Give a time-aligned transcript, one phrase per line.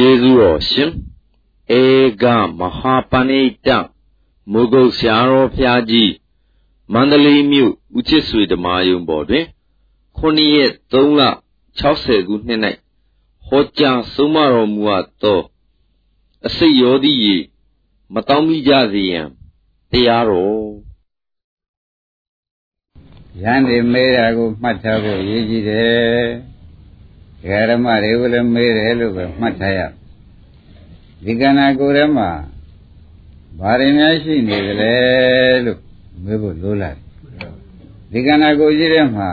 [0.00, 0.90] ကျေးဇူးတော်ရှင်
[1.80, 1.82] ဧ
[2.22, 2.24] က
[2.58, 3.68] မဟာပဏိတ
[4.52, 6.12] မုဂုတ်ဆရာတော်ဖျားကြီး
[6.92, 9.44] မန္တလေးမြို့ဦးချစ်ဆွေဓမ္မာယုံပေါ်တွင်
[10.18, 11.22] 9ရက်3လ
[11.80, 12.60] 60ခုနှစ်၌
[13.46, 15.40] ဟောကြားဆုံးမတော်မူအပ်သော
[16.46, 17.36] အစိတ်ရောသည့်ရေ
[18.14, 19.28] မတောင်းမိကြစေရန်
[19.90, 20.68] တရားတော်
[23.42, 26.28] ရန်ဒီမေးတာကိုမှတ်ထားဖို့ရည်ကြီးတယ်
[27.42, 29.80] ဒကာဓမ္မတွေကလည်းမေးတယ်လို့ပဲမှတ်ထားရ
[31.24, 32.28] ဒီကဏ္ဍကိုယ်ထဲမှာ
[33.58, 34.92] ဘာတွေများရှိနေကြလဲ
[35.64, 35.80] လို့
[36.24, 36.98] မေးဖို့လိုလာတယ်
[38.12, 39.28] ဒီကဏ္ဍကိုယ်ကြီးထဲမှာ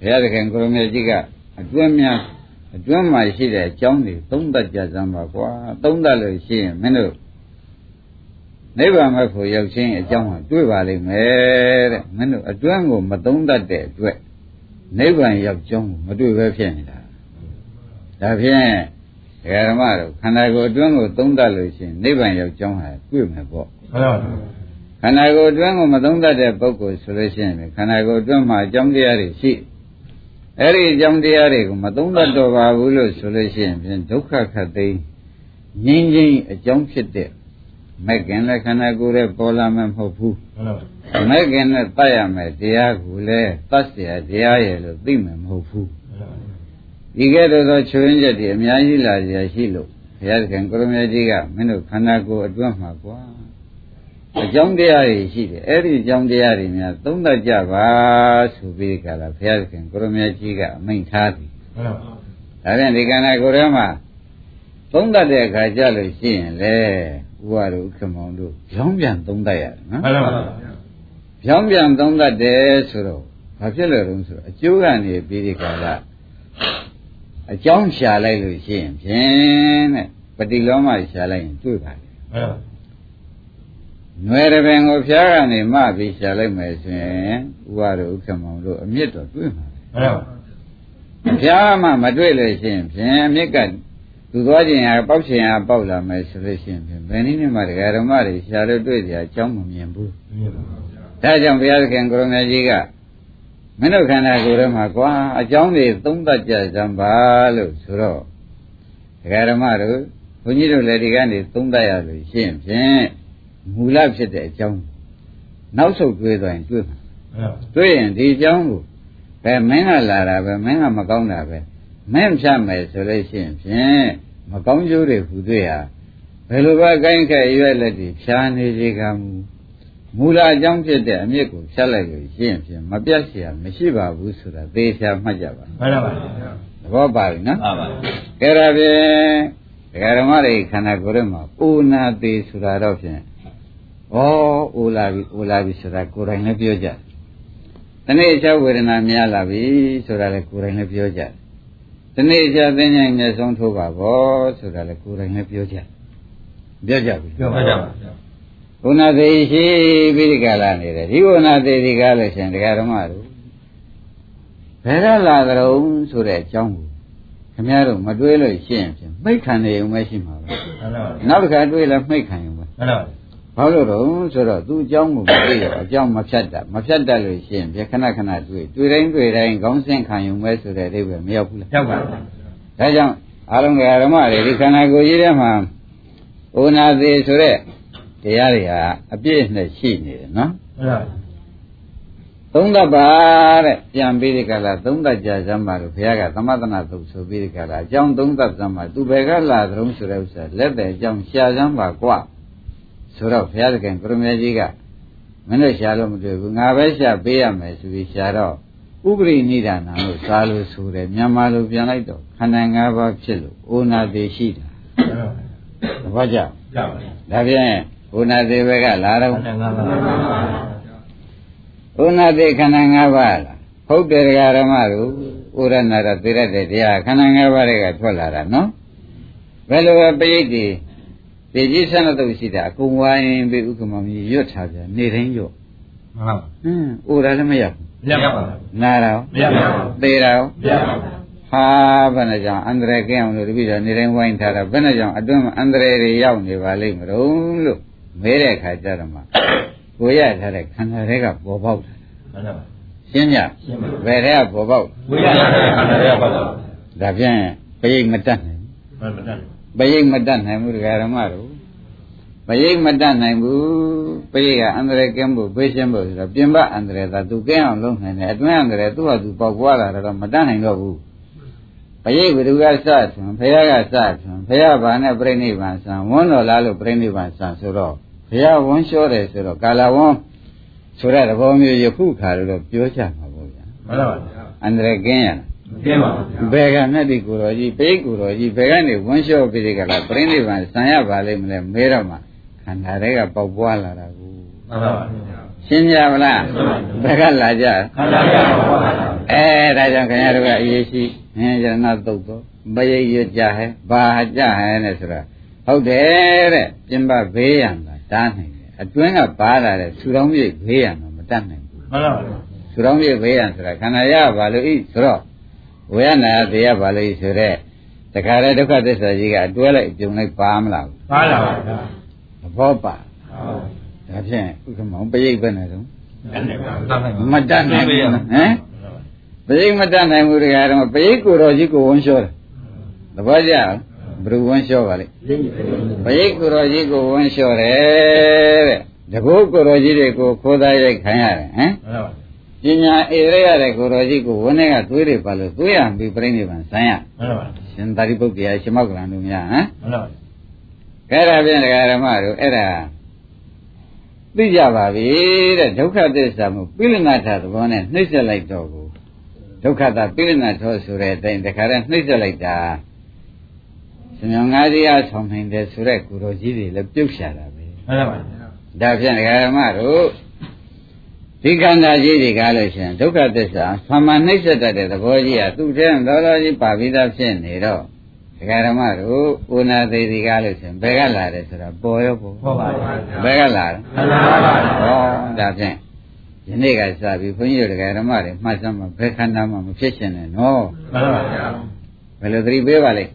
[0.00, 1.10] ဘုရားသခင်ကိုရမေကြီးက
[1.60, 2.20] အတွင်းများ
[2.76, 5.48] အတွင်းမှာရှိတဲ့အကြောင်းတွေသုံးသပ်ကြစမ်းပါကွာ
[5.82, 7.14] သုံးသပ်လို့ရှိရင်မင်းတို့
[8.78, 14.16] နိဗ္ဗာန်မဲ့ဖို့ရောက်ချင်းအကြောင်းဟာတွေ့ပါလိမ့်မယ်တဲ့မင်းတို့အတွင်းကိုမသုံးသပ်တဲ့အတွက်
[14.98, 16.98] နိဗ္ဗာန်ရောက်ကြောင်းကိုမတွေ့ပဲဖြစ်နေတာ
[18.20, 18.68] ဒါဖြင့်
[19.67, 24.29] ဓမ္မတို့ခန္ဓာကိုယ်အတွင်းကိုသုံးသပ်လို့ရှိရင်နိဗ္ဗာန်ရောက်ကြောင်းဟာတွေ့မယ်ပေါ့မှန်ပါပါ
[25.01, 29.51] ခန္ဓာကိုယ်အတွင်းကိုမသုံးသပ်တဲ့ပုဂ္ဂိုလ်ဆိုလို့ရှိရင်ခန္ဓာကိုယ်အတွင်းမှာအကြောင်းတရားတွေရှိ
[30.59, 34.87] အဲ့ဒီအကြောင်းတရားတွေကိုမသုံးသပ်တော့ပါဘူးလို့ဆိုလို့ရှိရင်ဖြင့်ဒုက္ခခတ်သိ
[35.85, 37.29] ငြင်းချင်းအကြောင်းဖြစ်တဲ့
[38.05, 40.37] မဲ့ခင်လည်းခန္ဓာကိုယ်ရဲ့ပေါ်လာမှမဟုတ်ဘူး
[41.29, 45.89] မဲ့ခင်နဲ့တတ်ရမယ်တရားကိုလည်းတတ်เสียတရားရဲ့လို့သိမှမဟုတ်ဘူး
[47.16, 49.88] ဒီကဲ့သို့သောချွင်းချက်တွေအများကြီးလာကြရှိလို့
[50.20, 53.18] ဘုရားသခင်ကိုရမကြီးကမင်းတို့ခန္ဓာကိုယ်အတွင်းမှာကွာ
[54.42, 57.86] အကြောင်းတရားတွေရှိတယ်အဲ့ဒီအကြောင်းတရားတွေများသုံးသပ်ကြပါ
[58.54, 61.92] ဆိုပြီးကြလားဘုရားသခင်ကိုရမကြီးကအမိန့်ထားသည်မှန်ပါ
[62.64, 63.86] ဒါဖြင့်ဒီခန္ဓာကိုယ်ထဲမှာ
[64.92, 66.76] သုံးသပ်တဲ့အခါကျလို့ရှိရင်လေ
[67.42, 70.42] ဥပါတို့ခမောင်တို့ကြောင်းပြန်သုံးသပ်ရတယ်နော်မှန်ပါပါ
[71.44, 73.22] ကြောင်းပြန်သုံးသပ်တယ်ဆိုတော့
[73.60, 75.94] ဘာဖြစ်လို့လဲဆိုတော့အကျိုးကနေပြီးဒီကလာ
[77.52, 80.06] အကြောင်းရှာလိုက်လို့ရှိရင်ဖြင့်တဲ့
[80.36, 82.58] ပฏิလောမရှာလိုက်ရင်တွေ့ပါလေမှန်ပါ
[84.26, 87.36] နွယ်ရပင်ကိုဖျားကနေမှပြီးရှာလိုက်မယ်ဆိုရင်
[87.68, 93.58] ဥပါတို့ဥက္ကမောင်တို့အမြင့်တော်တွေ့မှာမှန်ပါဖျားမှမတွေ့လို့ရှိရင်ဖြင့်အမြင့်က
[94.32, 100.88] သူသွားခြင်းဟာပေါက်ခြင်းဟာပေါက်လာမယ်ဆိုလို့ရှိရင်ဖြင့်ဘယ်နည်းနဲ့မှတရားဓမ္မတွေရှာလို့တွေ့ကြအကြောင်းမမြင်ဘူးမြင်ပါဘူး
[101.22, 102.72] ဒါကြောင့်ဘုရားသခင်ကိုရမကြီးက
[103.80, 107.14] မင်းတို့ခန္ဓာကိုယ်ထဲမှာကွာအကြောင်းတွေသုံးသပ်ကြစမ်းပါ
[107.56, 108.20] လို့ဆိုတော့
[109.22, 109.98] ဒကာဓမ္မတို့
[110.42, 113.04] ဘုန်းကြီးတို့လည်းဒီကနေသုံးသပ်ရလို့ရှင်းဖြင့်
[113.74, 114.80] မူလဖြစ်တဲ့အကြောင်း
[115.76, 116.96] နောက်ဆုတ်တွေးသွားရင်တွေးမှာ
[117.74, 118.82] တွေးရင်ဒီအကြောင်းကို
[119.44, 121.58] ဘယ်မင်းကလာတာပဲမင်းကမကောင်းတာပဲ
[122.12, 124.06] မင်းဖြတ်မယ်ဆိုလို့ရှိရင်ဖြင့်
[124.50, 125.80] မကောင်းကျိုးတွေဟူတွေ့ဟာ
[126.48, 129.30] ဘယ်လိုပဲကိုင်းခဲ့ရွက်လက်တွေဖြာနေစေကမူ
[130.17, 137.87] မူလအကြောင်းဖြစ်တဲ့အမြစ်ကိုဖြတ်လိုက်လို့ရှင်းဖြင့်မပြတ်เสียမရှိပါဘူးဆိုတာသေချာမှတ်ကြပါမှန်ပါပါသဘောပါပြီနော်မှန်ပါပါ
[138.41, 138.99] ကဲဒါဖြင့်
[139.93, 143.19] ဒကာဓမ္မတွေခန္ဓာကိုယ်ထဲမှာအိုနာသေးဆိုတာတော့ဖြင့်
[144.13, 144.17] ဩ
[144.75, 146.87] အိုလာပြီအိုလာပြီဆိုတာကိုယ်တိုင်လည်းပြောကြ
[148.05, 149.61] တနေ့အချဝေဒနာများလာပြီ
[150.05, 151.21] ဆိုတာလည်းကိုယ်တိုင်လည်းပြောကြ
[152.15, 154.21] တနေ့အချသင်္ချိုင်းမျက်ဆုံးထိုးပါဘော
[154.59, 155.77] ဆိုတာလည်းကိုယ်တိုင်လည်းပြောကြ
[156.87, 157.87] ပြောကြပြီပြောပါကြပါ
[158.82, 159.64] ဘုနာသေးရှိ
[160.16, 163.24] ပြီးဒီကလာနေတယ်ဒီဘုနာသေးဒီကားလို့ရှင်တရားဓမ္မတို့
[164.84, 165.72] ဘယ်တော့လာကြုံ
[166.10, 166.86] ဆိုတဲ့အကြောင်းကို
[167.54, 170.48] ခင်ဗျားတို့မတွေးလို့ရှင်းဖြင့်မိတ်ခံနေုံပဲရှိမှာပဲ
[171.28, 172.64] နောက်တစ်ခါတွေးလဲမိတ်ခံရုံပဲ
[173.56, 174.02] ဘာလို့တော့
[174.34, 182.10] ဆိုတော့သူ့အကြောင်းကိုမသိတော့အကြောင်းမဖြတ်တတ်မဖြတ်တတ်လို့ရှင်းပြခဏခဏတွေးတွေးတိုင်းတွေးတိုင်းခေါင်းစဉ်ခံရုံပဲဆိုတဲ့အဓိပ္ပာယ်မရောက်ဘူးလားရောက်ပါဘူး
[182.78, 183.14] ဒါကြောင့်
[183.52, 185.52] အာလုံးကဓမ္မတွေဒီခန္ဓာကိုယ်ကြီးထဲမှာ
[186.58, 187.56] ဩနာသေးဆိုတဲ့
[188.22, 188.80] တရားတွေဟာ
[189.14, 190.98] အပြည့်နဲ့ရှိနေတယ်နော်မှန်ပါ
[192.54, 193.08] သုံးသပ်ပါ
[193.64, 202.16] တဲ့ပြန်ပြီးဒီကလာသုံးသပ်ကြစမ်းပါလို့ဘုရားကသမသနာသုတ်ဆိုပြီးဒီကလာအကြောင်းသုံးသပ်စမ်းပါသူဘယ်ကလာသလုံးဆိုတဲ့ဥစ္စာလက်တဲ့အကြောင်းရှာစမ်းပါကွာ
[203.16, 204.60] ဆိုတော့ဘုရားသခင်ကရမေကြီးက
[205.48, 208.54] မင်းတို့ရှာလို့မတွေ့ဘူးငါပဲရှာပေးရမယ်ဆိုပြီးရှာတော့
[209.08, 214.66] ဥပရိနိဒာနာလို့စာလို့ဆိုတယ်မြန်မာလိုပြန်လိုက်တော့ခန္ဓာ၅ပါးဖြစ်လို့အိုနာသေးရှိတာ
[216.14, 216.52] ဘာကြောင့်
[217.30, 217.78] ဒါဖြင့်
[218.12, 219.32] ဘုနာသေးဘက်ကလာတော့
[221.98, 223.56] ဘုနာသေးခန္ဓာ၅ပါးလား
[223.88, 224.24] ဟုတ်တယ်
[224.56, 225.08] ဓမ္မတို့
[225.58, 228.68] ဥရဏရသေရတဲ့တရားခန္ဓာ၅ပါးတွေကထွက်လာတာနော်
[229.68, 230.64] ဘယ်လိုပဲပိဋိတိ
[231.54, 235.52] ဒီကြီးဆန္ဒတုပ်ရှိတာအကုန်ဝိုင်းပြီးဥက္ကမကြီးရွတ်ထားပြန်နေတိုင်းရွတ်
[236.16, 241.00] မှန်ပါဟင်းဥရလည်းမရဘူးမရပါဘူးနာတော့မရပါဘူးသေတာရောမရပါဘူး
[241.50, 241.64] ဟာ
[242.14, 247.78] ဘယ်နဲ့ကြောင့်အန္တရာယ်ကင်းအောင်လို့တပည့်တော်နေတိုင်းဝိုင်းထားတာဘယ်နဲ့ကြောင့်အတွင်းမှာအန္တရာယ်တွေရောက်နေပါလိမ့်မလို့လို့
[248.22, 249.20] မဲတဲ့ခါကျတော့မှ
[249.98, 251.92] ကိုရထားတဲ့ခန္ဓာတွေကပေါ်ပေါက်တာ
[252.32, 252.64] မှန်ပါပါ
[253.10, 253.38] ရှင်းကြ
[254.04, 256.50] ဘယ်တဲ့ကပေါ်ပေါက်ဝိရထားတဲ့ခန္ဓာတွေကပေါ်ပေါက်
[257.00, 257.38] ဒါဖြင့်
[257.80, 258.60] ပိဋိမတတ်နိုင်
[259.00, 259.38] မှန်မတတ်
[259.78, 261.48] ပရိတ်မတတ်နိုင်ဘူးတရားဓမ္မတို့
[262.46, 263.62] ပရိတ်မတတ်နိုင်ဘူး
[264.32, 270.98] ပရိတ်ကအန္တရာယ်ကင်းဖို့ပေးရှင်းဖို့ဆိုတော့ပြင်ပအန္တရာယ်သာသူကင်းအောင်လုပ်နိုင်တယ်အတွင်းအန္တရာယ်သူ့ဟာသူပေါက်ပွားလာတော့မတတ်နိုင်တော့ဘူး
[272.04, 277.94] ပရိတ်ဘယ်သူကစထွန်းဘုရားကစထွန်းဘုရားဘာနဲ့ပြိဋိဘံဆံဝန်းတော်လားလို့ပြိဋိဘံဆံဆိုတော့
[278.30, 280.16] ဘုရားဝန်းလျှောတယ်ဆိုတော့ကာလဝန်း
[280.98, 285.40] ဆိုတဲ့သဘောမျိုးယခုခါလို့ပြောကြမှာပေါ့ဗျာမှန်ပါဗျာအန္တရာယ်ကင်းရလား
[285.84, 286.10] ကင်းပါ
[286.52, 292.16] ဘယ်ကနဲ့ဒီကိုတော်ကြီးပိတ်ကိုတော်ကြီးဘယ်ကနေဝန်းလျှောပြီးဒီကလာပြိဋိဘံဆံရပါလိမ့်မလဲမဲတော့မှ
[292.62, 296.42] ခန္ဓာတွေကပေါက်ပွားလာတာကိုမှန်ပါဗျာရှင်းကြမလား
[297.02, 297.66] ဘယ်ကလာကြ
[297.96, 299.44] ခန္ဓာကပေါက်ပွားလာအဲ
[299.78, 301.02] ဒါကြောင့်ခင်ဗျားတို့ကအရေးရှိ
[301.36, 302.42] ဟင်းရဏသုတ်တော့
[302.74, 304.04] မရိပ်ရကြဟဲဘာ
[304.36, 305.20] ကြဟဲနဲ့ဆိုတာ
[305.66, 307.76] ဟုတ်တယ်တဲ့ပြင်ပဘေးရန်
[308.12, 312.38] တာတားနိုင်တယ်အတွင်းကပါလာတဲ့ဆူတော်မြစ်ဘေးရန်တော့မတတ်နိုင်ဘူးမှန်ပါပါ
[312.72, 315.20] ဆူတော်မြစ်ဘေးရန်ဆိုတာခန္ဓာရပါလို့ဤဆိုတော့
[315.94, 317.54] ဝေယနာတရားပါလို့ဤဆိုတဲ့
[318.14, 321.78] တခါတည်းဒုက္ခသစ္စာကြီးကအတွဲလိုက်ပြုံလိုက်ပါမလားပါလာပါဗျာ
[322.42, 322.94] သဘောပါ
[323.30, 323.60] ဟုတ်
[324.08, 325.84] ဒါဖြင့်ဥက္ကမောင်ပိဋိဘယ်နဲ့တော့
[327.32, 328.52] မတတ်နိုင်ဘူးဟမ်
[329.46, 332.32] ပရိမတတ်နိုင်ဘူးတရားတော့ပရိကိုတော်ကြီးကိုဝန်းလျှောတယ်
[333.16, 333.54] သဘောကျ
[334.24, 335.12] ဘယ်သူဝန်းလျှောပါလိမ့်
[336.04, 338.80] ပရိကိုတော်ကြီးကိုဝန်းလျှောတယ်တဲ့
[339.12, 341.72] တကုတ်ကိုတော်ကြီးတွေကိုခိုးသားရိုက်ခံရတယ်ဟမ်
[342.62, 346.90] ပညာအေရရတဲ့ကိုတော်ကြီးကိုဝန်းထဲကသွေးတွေပါလို့သွေးရပြီးပြိဋိဘံဆန်းရ
[347.72, 349.66] ရှင်သာရိပုတ္တရာရှင်မောက္ကလန်တို့များဟမ်
[351.10, 352.66] အဲ့ဒါဖြင့်ဒကာဓမ္မတို့အဲ့ဒါ
[354.36, 355.06] သိကြပါပြီ
[355.58, 358.86] တဲ့ဒုက္ခသစ္စာမှုပိလနာထသဘောနဲ့နှိမ့်ဆက်လိုက်တော့ကို
[359.62, 362.56] ဒုက္ခတာပိဋနာထောဆိုတဲ့အတိုင်းတခါတည်းနှိမ့်ဆက်လိုက်တာ
[364.18, 368.16] စမြောင်ငါးစီးအားဆောင်နိုင်တယ်ဆိုတဲ့ကိုတော်ကြီးတွေလည်းပြုတ်ရှာတာပဲမှန်ပါပါ
[368.80, 370.04] ဒါဖြင့်ဒကာရမတို့
[371.42, 377.82] ဒီကန္တာကြီးတွေကလို့ရှင်ဒုက္ခသစ္စာဆံမနှိမ့်ဆက်တတ်တဲ့သဘောကြီးကသူ့ထဲတော်တော်ကြီးပါပြီးသားဖြစ်နေတော့
[378.38, 379.26] ဒကာရမတို့
[379.56, 382.68] ဥနာသေးဒီကားလို့ရှင်ဘယ်ကလာတယ်ဆိုတာပေါ်ရောပေါ်ပေါ်ပါ
[383.24, 384.98] ဘယ်ကလာလဲမှန်ပါပါဟော
[385.38, 385.76] ဒါဖြင့်
[386.48, 391.46] ယနေ့ကစပြီးဘုန်းကြီးတို့ဓမ္မတွေမှတ်စမ်းမှာဘယ်ခန္ဓာမှမဖြစ်ရှင်နဲ့နော်မှန်ပါဗျာ
[392.20, 393.10] ဘယ်လိုသတိပေးပါလိမ့်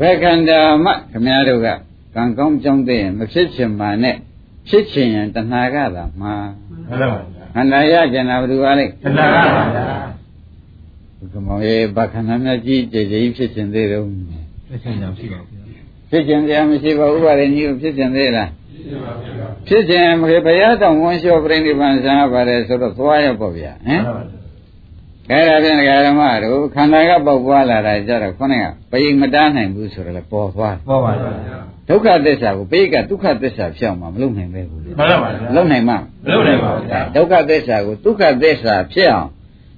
[0.00, 1.68] ဘယ်ခန္ဓာမှခမည်းတော်က
[2.14, 4.16] ကံကောင်းကြောင်းတဲ့မဖြစ်ချင်ပါနဲ့
[4.68, 6.34] ဖြစ်ချင်ရင်တဏှာကသာမှာ
[6.88, 7.20] မှန်ပါဗျာ
[7.54, 9.86] ခန္ဓာရကျင်တာဘယ်သူပါလိမ့်တဏှာကပါဗျာ
[11.18, 14.04] ဘုကမောင်ရဲ့ဘာခန္ဓာများကြီးကြည်ကြည်ဖြစ်ချင်သေးတော့
[14.68, 15.60] ဖြစ်ချင်ကြမရှိပါဘူး
[16.10, 18.48] ဖြစ်ချင်ကြမရှိပါဘူးဥပါရဏီကိုဖြစ်ချင်သေးလား
[19.68, 24.02] ဖြစ်ခြင်းမခေဘုရားတောင်ဝန်လျှောပြိဋိဘံဆံပါတယ်ဆိုတော့သွားရပေါ့ဗျာဟမ်
[25.30, 25.76] အဲ့ဒါဖြင့်
[26.06, 36.84] ဓမ္မတို့ခန္ဓာကပေါက်ပွားလာတာကြတော့ခေါင်းကပိမတားနိုင်ဘူးဆိုတော့လေပေါ်သွားပေါ်ပါဗျာဒုက္ခသစ္စာကိုပိကဒုက္ခသစ္စာဖြစ်အောင်မလုပ်နိုင်ပဲဘူးမှန်ပါပါလုပ်နိုင်မှာမလုပ်နိုင်ပါဘူး
[37.16, 39.30] ဒုက္ခသစ္စာကိုဒုက္ခသစ္စာဖြစ်အောင်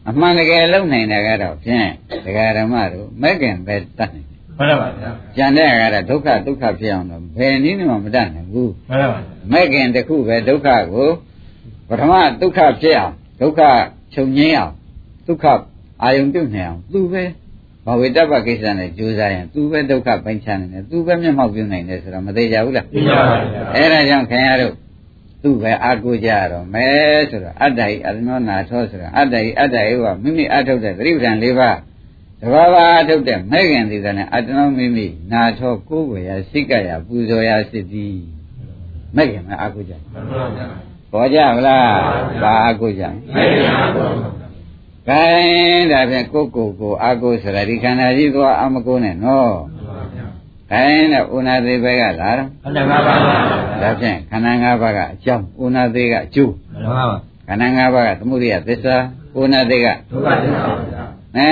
[0.09, 1.89] အမှန်တကယ်လုပ်နိုင်တာကတော့ဖြင့်
[2.25, 4.27] ဒကာဓမ္မတို့မဲ့ခင်ပဲတတ်နိုင်
[4.59, 9.21] မှန်ပါဗျာကျန်တဲ့ကတော့ဒုက္ခဒုက္ခဖြစ်အောင်တော့ဘယ်နည်းမှမတတ်နိုင်ဘူးမှန်ပါဗျာ
[9.53, 11.09] မဲ့ခင်တခုပဲဒုက္ခကို
[11.89, 13.61] ပထမဒုက္ခဖြစ်အောင်ဒုက္ခ
[14.15, 14.75] ချုပ်ငြိမ်းအောင်
[15.27, 15.45] ဒုက္ခ
[16.03, 17.25] အာယုံပြုတ်နေအောင်သူပဲ
[17.87, 24.75] ဘဝေတ္တပကိစ္စနဲ့ကြိုးစားရင်သူပဲဒုက္ခပိုင်းခြားနေတယ်သူပဲမျက်မှောက်ပြုနိုင်တယ်ဆိုတော့မသေးကြဘူးလားသိပါပါဗျာအဲ့ဒါကြောင့်ခင်ဗျားတို့
[25.43, 31.77] သူ့ပဲအာကိုကြရတော့မယ်ဆိုတော့အတ္တဟိအရဏောနာသောဆိုတော့အတ္တဟိအတ္တဟိကမိမိအထုတ်တဲ့သတိပဋ္ဌာန်၄ပါး
[32.41, 38.19] တဘာဝအထုတ်တဲ့မဲ့ခင်ဒီကနဲ့အတ္တနောမိမိနာထောကိုယ်ဝေယစိတ်ကရပူဇော်ရစစ်သည်
[39.17, 39.93] မဲ့ခင်မအာကိုကြ
[41.13, 41.89] ပေါ်ကြမလား
[42.43, 43.03] ဘာအာကိုကြ
[43.35, 44.09] မဲ့ခင်အာကို
[45.09, 45.25] ကဲ
[45.93, 49.55] ဒါဖြင့်ကိုယ်ကိုယ်ကိုအာကိုဆိုတာဒီခန္ဓာကြီးသွားအမကိုနဲ့နော်
[50.71, 53.15] ခိုင်းတဲ့ဥနာသေးပဲကလာတော့ခန္ဓာ၅ပါးပါ
[53.83, 57.17] ဒါဖြင့်ခန္ဓာ၅ပါးကအကြောင်းဥနာသေးကအကျိုးမှန်ပါပါ
[57.49, 58.97] ခန္ဓာ၅ပါးကသမုဒိယသစ္စာ
[59.41, 61.05] ဥနာသေးကဒုက္ခသစ္စာပါဗျာ
[61.37, 61.51] အဲ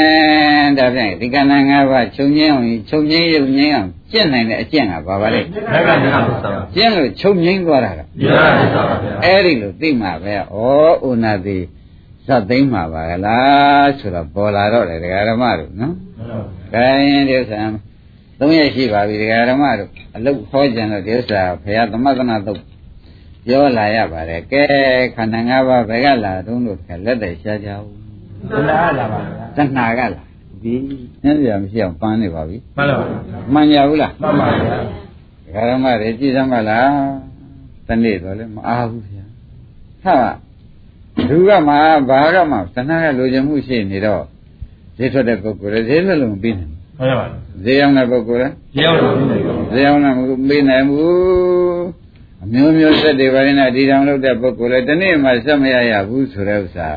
[0.78, 6.18] ဒါဖြင့်ဒီခန္ဓာ၅ပါးချုပ်ငင်းအောင်ချုပ်ငင်းရုပ်ငင်းအောင်ကျင့်နိုင်တဲ့အကျင့်ကဘာပါလဲဒုက္ခသစ္စာ
[6.54, 11.64] ပါကျင့်လို့ချုပ်ငင်းသွားတာကဒုက္ခသစ္စာပါဗျာအဲ့ဒီလိုသိမှာပဲဩဥနာသေး
[12.28, 15.94] သတ်သိမ့်မှာပါကလားဆိုတော့ပေါ်လာတော့လေဒကာဓမ္မတို့နော်။
[16.72, 17.60] ခိုင်းဒီဥစ္စာ
[18.38, 22.60] သုံးရရှိပါပြီဒကာဓမ္မတို့အလုတ်ဟောကြံတော့ဒီဥစ္စာဘုရားသမသနာတုတ်
[23.46, 24.62] ပြောလာရပါတယ်။ကဲ
[25.14, 27.94] ခန္ဓာ၅ပါးဘယ်ကလာတုံးလို့လက်တည်းရှားကြဘူး။
[28.50, 30.22] တဏှာလာပါဗျာ။တဏှာကလာ
[30.62, 30.74] ဒီ
[31.24, 33.06] နည်းပြမရှိအောင်ပန်းနေပါပြီ။မှန်ပါပါ။
[33.54, 34.76] မှန်ကြဘူးလား။မှန်ပါဗျာ။
[35.44, 36.90] ဒကာဓမ္မတွေကြည်စမ်းပါလား။
[37.88, 39.24] တနေ့တော့လည်းမအားဘူးဗျာ။
[40.04, 40.16] ဟာ
[41.29, 41.73] လူကမှ
[42.09, 44.23] ဘာကမှသနာကလိုချင်မှုရှိနေတော့
[44.97, 51.09] ဈေးထွက်တဲ့ပုဂ္ဂိုလ်လည်းဈေးလွတ်လို့မပြီးနိုင်ဘူးဟုတ်ပါဘူးဈေးရောက်တဲ့ပုဂ္ဂိုလ်လည်းဈေးရောက်လို့ပြီးနိုင်ဘူးဈေးရောက်တာမပြီးနိုင်ဘူး
[52.43, 56.89] အမျိုးမျိုးသက်တွေပါရင်ဒီတောင်လုပ်တဲ့ပုဂ္ဂိုလ်လည်းဒီနေ့မှဆက်မရရဘူးဆိုတဲ့ဥစ္စာ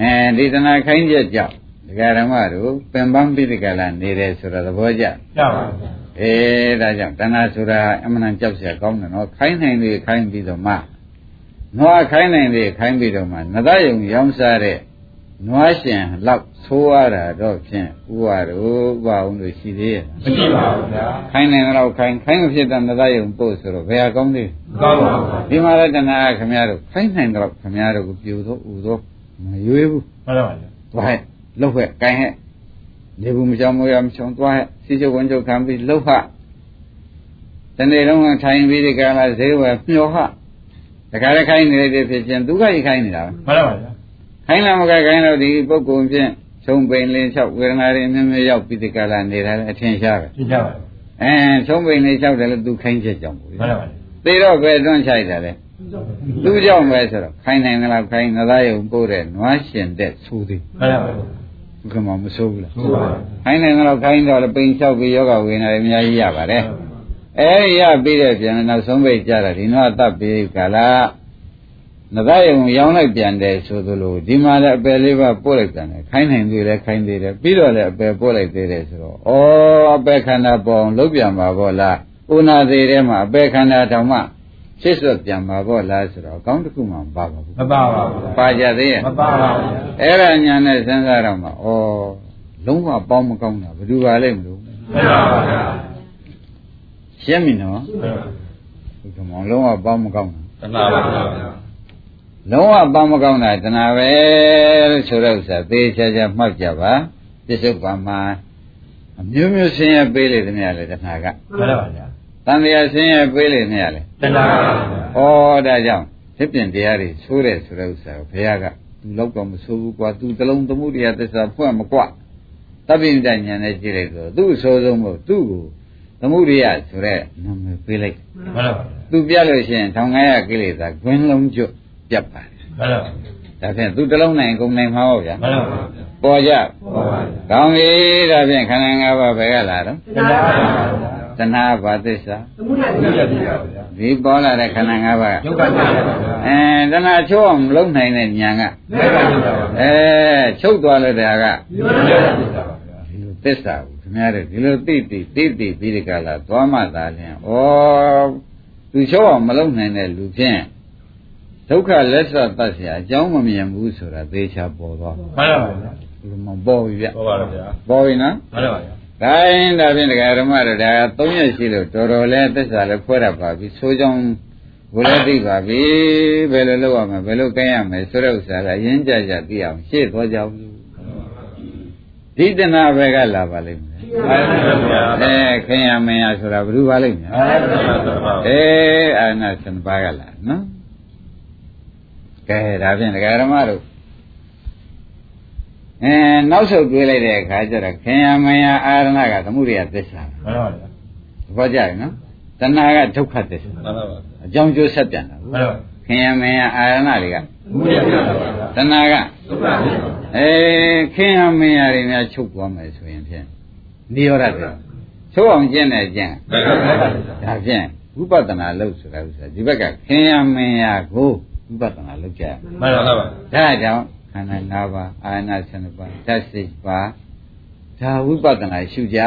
[0.00, 1.54] အဲဒီသနာခိုင်းချက်ကြောင့်
[1.88, 5.08] ဒကာဓမ္မတို့ပင်ပန်းပိဋကလာနေတယ်ဆိုတော့သဘောကျ ရ
[5.38, 10.74] ပါဗျာ အေးဒါကြောင့်တဏှာဆိုတာအမှန်တန်ကြောက်เสียကောင်းတယ်နော်ခိုင်းနိုင်လေခိုင်းပြီးတော့မှ
[11.79, 14.77] နွားခိုင်းနိုင်လေခိုင်းပြီးတော့မှနသယုံရောင်းစားတဲ့
[15.47, 28.99] နွားရှင်လောက်သိုးရတာတော့ဖြင့်ဥပါတို့ဥပါအောင်လို့ရှိသေးရဲ့မရှိပါဘူးဗျာခိုင်းနိုင်တော့ခိုင်းခိုင်းမဖြစ်တဲ့နသယုံပို့ဆိုတော့ဘယ်ဟာကောင်းသေးလဲမကောင်းပါဘူးဒီမှာလည်းတဏှာကခမည်းတော်ခိုင်းနိုင်တော့ခမည်းတော်ကိုပြူတော့ဥတော့
[29.43, 31.19] မရွေးဘူးမှန်ပါဗျာသွားဟဲ့
[31.59, 32.33] လှုပ်ဟဲ့ကိုင်းဟဲ့
[33.21, 36.09] နေဘူးမချောင်းမရမချောင်းသွားဟဲ့စီချုပ်ဝန်ချုပ်ခံပြီးလှုပ်ဟ
[37.77, 40.15] တနေ့လုံးကထိုင်ပြီးဒီကလာဈေးဝယ်မျောဟ
[41.11, 43.91] တခါလည်းခိုင်းနေတဲ့ဖြစ်ချင်းဒုက္ခကြီးခိုင်းနေတာပဲမှန်ပါဗျာ
[44.47, 46.29] ခိုင်းလာမကခိုင်းတော့ဒီပုဂ္ဂိုလ်ဖြင့်
[46.65, 50.73] ချုံပိန်လင်းလျှောက်ဝေဒနာတွေအမျိုးမျိုးရောက်ပြီးဒီကလာနေတာလည်းအထင်ရှားပဲသိကြပါဗျာ
[51.21, 51.31] အဲ
[51.67, 53.87] ချုံပိန်လင်းလျှောက်တယ်လို့သူခိုင်းချက်ကြောင့်ပေါ့မှန်ပါဗျာ
[54.25, 55.51] သေတော့ပဲတွန်းချိုက်တာလေ
[56.43, 66.63] သူကြောင့်ပဲဆိုတော့ခိုင်းနိုင်တယ်လားခိုင်းနသားယုံပို့တဲ့နွားရှင်တဲ့သိုးသည်မှန်ပါဗျာဘုကမမဆိုးဘူးလားဟုတ်ပါဗျာခိုင်းနိုင်တော့ခိုင်းတော့လည်းပိန်လျှောက်ပြီးယောဂဝေဒနာတွေအများကြီးရပါတယ်
[67.39, 70.87] အဲဒီရပြီးတဲ့ပြန်နောက်ဆုံးပိတ်ကြတာဒီနွားတပ်ပြီးကလာ
[72.15, 79.17] နသားယုံရောင်းလိုက်ပြန်တယ်ဆိုသလိုဒီမှာလည်းအပယ်လေးပါပို့လိုက်ပြန်တယ်ခိုင်းနိုင်သေးတယ်ခိုင်းသေးတယ်ပြီးတော့လည်းအပယ်ပို့လိုက်သေးတယ်ဆိုတော့ဩ
[79.95, 81.97] အပယ်ခန္ဓာပေါ်အောင်လုပ်ပြန်ပါဘောလား
[82.35, 84.19] ဥနာသေးထဲမှာအပယ်ခန္ဓာတောင်မှ
[84.81, 91.51] ရှစ်ဆွတ်ပြန်ပါဘောလားဆိုတော့အကောင်းတစ်ခုမှမပါပါဘူးမပါပါဘူးဗျာပါကြသေးရဲ့မပါပါဘူးဗျာအဲ့ဒါညာနဲ့စဉ်းစားတော့မှဩ
[92.65, 95.61] လုံးဝပေါင်းမကောင်းတာဘယ်သူပါလိမ့်မလို့မှန်ပါဗျာ
[97.25, 98.11] ရှင်းပြီနော်မှန်ပါ
[99.01, 101.21] ဒီကမောင်လုံးဝပေါင်းမကောင်းတာတဏှာပါဗျာ
[102.51, 104.09] လုံးဝပေါင်းမကောင်းတာတဏှာပဲ
[104.91, 106.91] လို့ဆိုတဲ့ဥစ္စာသေချာချာမှတ်ကြပါ
[107.45, 108.19] ပြစ္ဆုတ်ပါမှာ
[109.19, 112.05] အမျိုးမျိုးဆင်းရဲပေးလေတမရလေတဏှာကမှန်ပါဗျာ
[112.45, 116.05] တန်တရားဆင်းရဲပေးလေနေရလေတဏှာပါဗျာဩဒါကြောင့်
[116.37, 118.65] ဖြစ်ပြင်တရားတွေဆိုးတယ်ဆိုတဲ့ဥစ္စာကိုဘုရားက
[119.01, 121.99] သူလောက်တော့မဆိုးဘူးကွာသူတလုံးသမှုတရားသစ္စာဖွင့်မကွ
[122.87, 125.63] တပိဋကညာနဲ့ကြည့်လိုက်တော့သူ့အဆိုးဆုံးမို့သူ့ကို
[126.19, 128.69] သမှုတရားဆိုတဲ့နာမည်ပေးလိုက်မှန်ပါဗျာ
[129.11, 131.71] သူပြလို့ရှိရင်1500ကိလေသာဂွင်းလုံးကျွတ်
[132.09, 132.99] ပြတ်ပါတယ်မှန်ပါဗျာ
[133.61, 137.89] ဒါဖြင့်သူတစ်လုံးနိုင်ကုန်နိုင်မှာပေါ့ဗျာမှန်ပါဗျာပေါ်ကြဟုတ်ပါဗျာကောင်းပြီ
[138.31, 142.81] ဒါဖြင့်ခန္ဓာ၅ပါးဘယ်ကလာတော့တဏှာပါဗျာတဏှာဘာသစ္စာသမုဒ္ဒ
[143.17, 146.57] ရာသိပါဗျာဒီပေါ်လာတဲ့ခန္ဓာ၅ပါးကဒုက္ခသိပါဗျာအဲ
[146.91, 149.91] တဏှာချိုးအောင်မလုံးနိုင်တဲ့ဉာဏ်ကမေတ္တာသိပါဗျာအဲ
[150.61, 151.57] ချုပ်သွားလို့တဲ့ကနိဗ္ဗာန်
[152.39, 157.49] သိပါဗျာဒီလိုသစ္စာကို ခင်ဗျားတို့ဒီလိုသိသိသိသိပြီးဒီကလာသွားမှသာလင်ဩ
[158.91, 160.59] သူချောအောင်မလုံနိုင်တဲ့လူဖြင့်
[161.69, 165.91] ဒုက္ခလက်ဆတ်ဆရာအကြောင်းမမြင်ဘူးဆိုတာသေချာပေါ်သွားမှန်ပါပါဗျာ
[166.29, 168.93] လူမပေါ်ပြီဗျပေါ်ပါဗျာပေါ်ပြီနော်မှန်ပါပါဗျာ
[169.23, 174.21] ဒါရင်ဒါဖြင့်ဒကာဓမ္မတို့ဒါ၃ရက်ရှိလို့တော်တော်လေးသစ္စာလည်းဖွဲ့ရပါပြီဆိုကြောင်း
[174.93, 175.81] ကိုယ်လည်းသိပါပြီ
[176.51, 180.51] ဘယ်လိုလုပ်ရမလဲဘယ်လိုကဲရမလဲဆိုတဲ့ဥစ္စာကရင်းကြကြသိအောင်ရှေ့သွားကြအောင်
[182.37, 183.94] ဒီတဏှာဘယ်ကလာပါလိမ့်မလဲ
[185.23, 185.33] အဲ
[185.67, 190.63] ခင်ရမင်းရဆိုတာဘယ်သူပါလိမ့်မယ်မှန်ပါဗျာအေးအာနာစံပါကလာနော်
[192.49, 193.81] ကဲဒါဖြင့်ဒကာဓမ္မတို့
[196.03, 196.13] အဲ
[196.51, 200.87] နောက်ဆုတ်တွေးလိုက်တဲ့အခါကျတော့ခင်ယမယအာရဏကသမှုရိယသစ္စာမှန်ပါဗျာ
[201.47, 202.13] သဘောကျပြီနော်
[202.59, 205.73] တဏှာကဒုက္ခသစ္စာမှန်ပါဗျာအကြောင်းကျိုးဆက်ပြန်တာမှန်ပါဗျာ
[206.07, 207.37] ခင်ယမယအာရဏတွေက
[207.73, 209.15] ဘုရားပြပါဗျာတဏှာက
[209.49, 209.73] ဒုက္ခသိပါ
[210.37, 210.49] အဲ
[211.15, 213.45] ခင်ယမယတွေများချုပ်သွားမယ်ဆိုရင်ဖြင့်
[214.13, 214.73] နိရောဓတယ်
[215.33, 216.95] ချုပ်အောင်ကျင့်တယ်ကျင့်မှန်ပါဗျာ
[217.43, 217.85] ဒါဖြင့်
[218.17, 221.31] ဝိပဿနာလုပ်ဆိုတာဥစ္စာဒီဘက်ကခင်ယမင်ယကို
[221.67, 223.13] ဝိပဿနာလုပ်ကြရမယ်မှန်ပါဗျာ
[223.53, 227.07] ဒါကြောင့်ခန္ဓာ၅ပါးအာရဏ7ပါးဓာတ်7ပါး
[227.99, 229.19] ဒါဝိပဿနာရှုကြ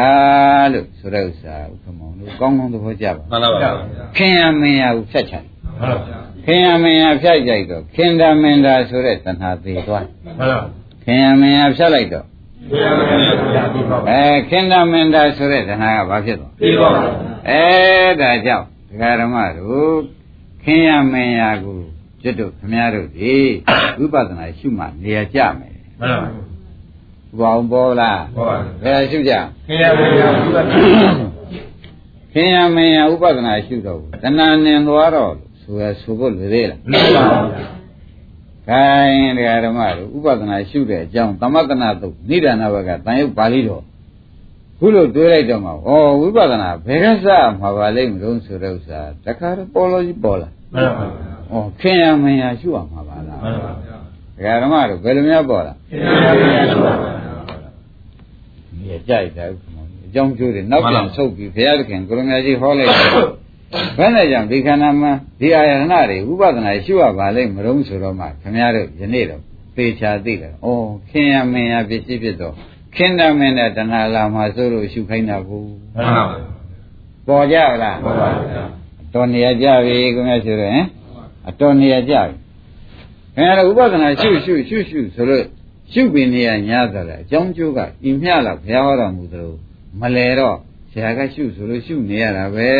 [0.73, 3.71] လို့ဆိုတဲ့ဥစ္စာဥက္ကမောင်တို့ကောင်းကောင်းသဘောကျပါမှန်ပါဗျာ
[4.17, 10.59] ခင်ယမင်ယကိုဖြတ်ချတယ်မှန်ပါဗျာခင်ယမင်ယဖြတ်ကြိုက်တော့ခင်ဒမင်ဒါဆိုတဲ့သဏ္ဍာသေးသွားမှန်ပါ
[11.05, 12.38] ခင်ယမင်ယဖြတ်လိုက်တော့ဘုရားပြပါဗျာ
[14.11, 17.11] အဲခင်ဒမင်ဒါဆိုတဲ့သဏ္ဍာကဘာဖြစ်သွားသိပါဗျာ
[17.49, 17.65] အဲ
[18.21, 19.95] ဒါကြောင့်ဒကာဓမ္မတို့
[20.63, 21.79] ခင်ရမင်ရာကို
[22.23, 23.35] ကျွတ်တို့ခမည်းတော်ဒီ
[23.99, 26.29] ဝိပဿနာရှုမှနေရာကြမယ်မှန်ပါ
[27.39, 29.33] ဘုအောင်ပေါ်လားဟုတ်ပါဘယ်ရှုကြ
[29.67, 30.65] ခင်ဗျာဘုရားဘုရား
[32.33, 37.78] ခင်ရမင်ရာဥပဒနာရှုတော့ဘူးတဏှာနင်သွားတော့ဆိုရဆိုဖို့လွယ်သေးလားမှန်ပါဗျာ
[38.69, 43.83] ခိုင်းဒကာဓမ္မတို့ဥပဒနာရှုတဲ့အကြောင်းသမတနာတုတ်နိဒာနဘကတန်ရုပ်ပါဠိတော်
[44.79, 45.75] ခုလို့တွေးလိုက်တော့မှဩ
[46.21, 47.27] ဝိပဿနာဘယ်ကစ
[47.61, 51.07] မှာပါလိမ့်မလို့ဆိုတဲ့ဥစ္စာတခါတော့ပေါ်လို့ကြီးပေါ်လာမှန်ပါ
[51.51, 53.97] ဗျာဩခင်ရမင်ရာရှုအောင်မှာပါလားမှန်ပါဗျာ
[54.37, 57.11] ဒကာဓမ္မတို့ဘယ်လိုများပေါ်လာခင်ဗျာဘုရားရှိပါဗျာ
[58.71, 63.09] ဒီကြိုက်တယ်ဥက္ကမောအကြောင်းကျိုးတွေနောက်ပြန်ဆုတ်ပြီးဘုရားသခင်ကိုရမကြီးဟောလိုက်တယ်
[63.99, 70.67] ဘယ်နဲ့ကြောင့်ဒီခန္ဓာမှာဒီအာယတနာတွေဥပဒနာရှုရပါလိမ့်မလို့ဆိုတော့မှခင်ဗျားတို့ယနေ့တော့ကသေချာသိတယ်ဩ
[71.11, 72.55] ခင်ရမင်းရပစ္စည်းဖြစ်တော့
[72.95, 75.63] ခင်တမင်းနဲ့တဏှာလာမှာဆိုလို့ရှုခိုင်းတာကို
[75.95, 76.37] မှန်ပါပါ
[77.27, 78.63] ပေါ်ကြလားမှန်ပါဗျာ
[79.15, 80.85] တော်နေရကြပြီခင်ဗျာဆိုတော့ဟင်
[81.49, 82.35] အတော်နေရကြပြီ
[83.35, 85.45] ခင်ဗျားတို့ဥပဒနာရှုရှုရှုရှုဆိုလို့
[85.93, 89.53] ရှုပင်နေရညာဆိုတယ်အကြောင်းကျိုးကဤမျှလောက်ဘုရားဟောတော်မူသလို
[90.01, 90.68] မလဲတော့ဆ
[91.03, 92.71] ရာကရှုဆိုလို့ရှုနေရတာပဲ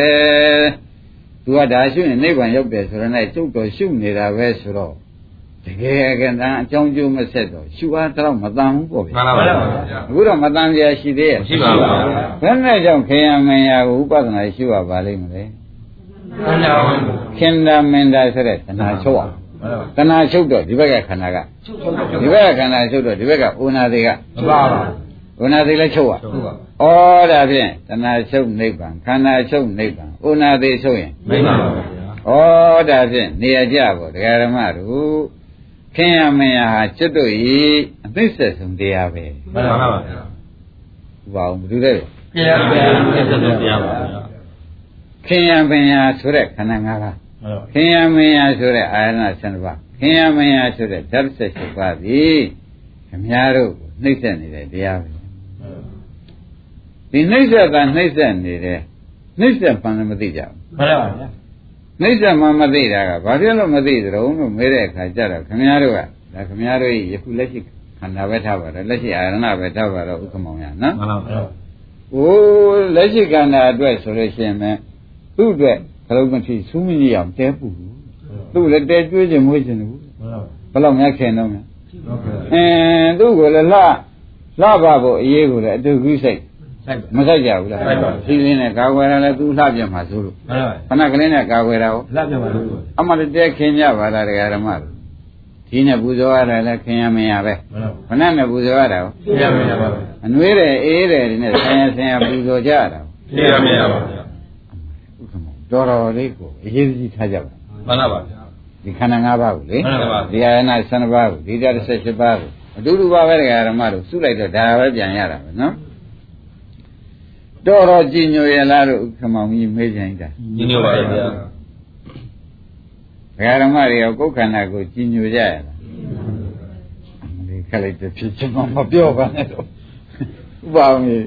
[1.45, 4.95] သူကဒါရှုရင်နိဗ္ဗာန်ရောက်တယ်ဆိုတော့လည်းကျုပ်တော်ရှုနေတာပဲဆိုတော့
[5.65, 9.55] တကယ်ကတမ်းအကြောင်းကျိုးမဆက်တော့ရှုအားတော့မတန်ဘူးပေါ့ဗျာမှန်ပါပါဗျာ
[10.09, 15.43] အခုတော့မတန်ကြရှိသေးရဲ့ရှိပါပါဗျာဘယ်နဲ့ကြောင့်ခေယမင်ယာကိုဥပဒနာရှုရပါလိမ့်မလဲ
[16.45, 16.93] မှန်ပါပါ
[17.39, 19.33] ခင်တာမင်တာဆိုတဲ့တဏှာချုပ်အောင်
[19.97, 21.37] မှန်ပါတဏှာချုပ်တော့ဒီဘက်ကခန္ဓာက
[22.21, 24.81] ဒီဘက်ကခန္ဓာချုပ်တော့ဒီဘက်ကဥနာသေးကမှန်ပါပါ
[25.43, 32.07] ဥနာသေးလည်းချုပ်ရဟုတ်ပါဩဒါဖြင့်တဏှာချုပ်နိဗ္ဗာန်ခန္ဓာချုပ်နိဗ္ဗာန်ဥနာသေးချုပ်ရင်မှန်ပါပါဗျာ
[32.79, 35.21] ဩဒါဖြင့်နေရာကြပေါ့ဒကာရမတို့
[35.97, 37.59] ခင်ယမင်ယာဟာကျွတ်တို့ဤ
[38.05, 40.21] အသိဆက်ဆုံးတရားပဲမှန်ပါပါဗျာ
[41.27, 41.93] ဥပါအောင်ဘယ်သူလဲ
[42.35, 44.21] ကျန်ပါဗျာဆက်ဆက်တရားပါဗျာ
[45.27, 52.39] ခင်ယမင်ယာဆိုတဲ့ခန္ဓာ၅ပါးမှန်ပါခင်ယမင်ယာဆိုတဲ့အာရဏ7ပါးခင်ယမင်ယာဆိုတဲ့ဓာတ်ဆက်7ပါးသည်
[53.09, 55.18] ခမည်းတော်ကိုနှိမ့်ဆက်နေတဲ့တရားပဲ
[57.13, 58.81] ဒီနှိမ့်ဆက်ကနှိမ့်ဆက်နေတယ်
[59.41, 61.29] နှိမ့်ဆက်ပန်လည်းမသိကြဘူးမှန်ပါဗျာ
[62.01, 65.99] နှိမ့်ဆက်မှမသိတာကဘာဖြစ်လို့မသိကြုံလို့မေးတဲ့အခါကျတော့ခမည်းတော်က
[66.35, 67.59] ဒါခမည်းတော်ကြီးယခုလက်ရှိ
[67.99, 71.41] ခန္ဓာပဲထားပါတော့လက်ရှိအာရဏပဲထားပါတော့ဥက္ကမောင်ရနော်မှန်ပါဗျာ။
[72.15, 74.71] အိုးလက်ရှိခန္ဓာအတွက်ဆိုလို့ရှိရင်ပဲ
[75.37, 77.93] သူ့အတွက်ခလုံးမထီစူးမကြီးအောင်တဲပူဘူး။
[78.53, 80.41] သူ့လည်းတဲကျွေးခြင်းမွေးခြင်းဘူးမှန်ပါ။
[80.73, 81.65] ဘယ်လောက်များခင်တော့များ
[82.07, 83.81] ဟုတ်ကဲ့။အင်းသူ့ကိုလည်းလှ
[84.61, 86.48] လှပါဖို့အရေးကိုလည်းအတူကူးစိတ်ဆိုင်
[87.17, 90.35] မဆိုင်ကြဘူးလားဆိုင်ပါ။ဒီလင်းနဲ့ကာကွယ်ရလဲသူလှပြမှာဆိုလို့
[90.89, 92.65] မှန်ပါခဏကလေးနဲ့ကာကွယ်တာကိုလက်ပြပါလို့
[92.99, 94.93] အမှန်တဲခင်ကြပါလားတရားဓမ္မတို့။
[95.69, 104.25] ဒီနဲ့ပူဇော်ရတယ်လည်းခင်ရမရပဲမှန်ပါ။ခဏနဲ့ပူဇော်ရတာကိုကျန်ပါပါဗျာအနွေးတယ်အေးတယ်ဒီနဲ့ဆင်းရဲဆင်းရဲပူဇော်ကြရတာကိုကျန်ပါပါဗျာ
[105.21, 107.53] ဥက္ကမောတော်တော်လေးကိုအရေးကြီးထားကြပါ
[107.87, 108.41] မှန်ပါပါဗျာ
[108.83, 110.61] ဒီခန္ဓာ၅ပါးကိုလေမှန်ပါပါဒီအာရဏ
[110.91, 115.73] 12ပါးကိုဒီတရား17ပါးကိုအတူတူပါပဲတရားဓမ္မတို့စုလိုက်တော့ဒါပဲပြန်ရတာပဲနော်
[117.67, 121.27] တော်တော်ကြည်ညိုရလားလို့ဥက္ကမောင်ကြီးမေးကြင်တာညီညွတ်ပါဗျာ
[123.37, 125.77] တရားဓမ္မတွေရောကိုယ်ခန္ဓာကိုကြည်ညိုကြရလား
[127.49, 131.25] ဒီခက်လိုက်တဲ့ဖြစ်ချင်မှမပြောပါနဲ့တော့ဥပအောင်ကြီး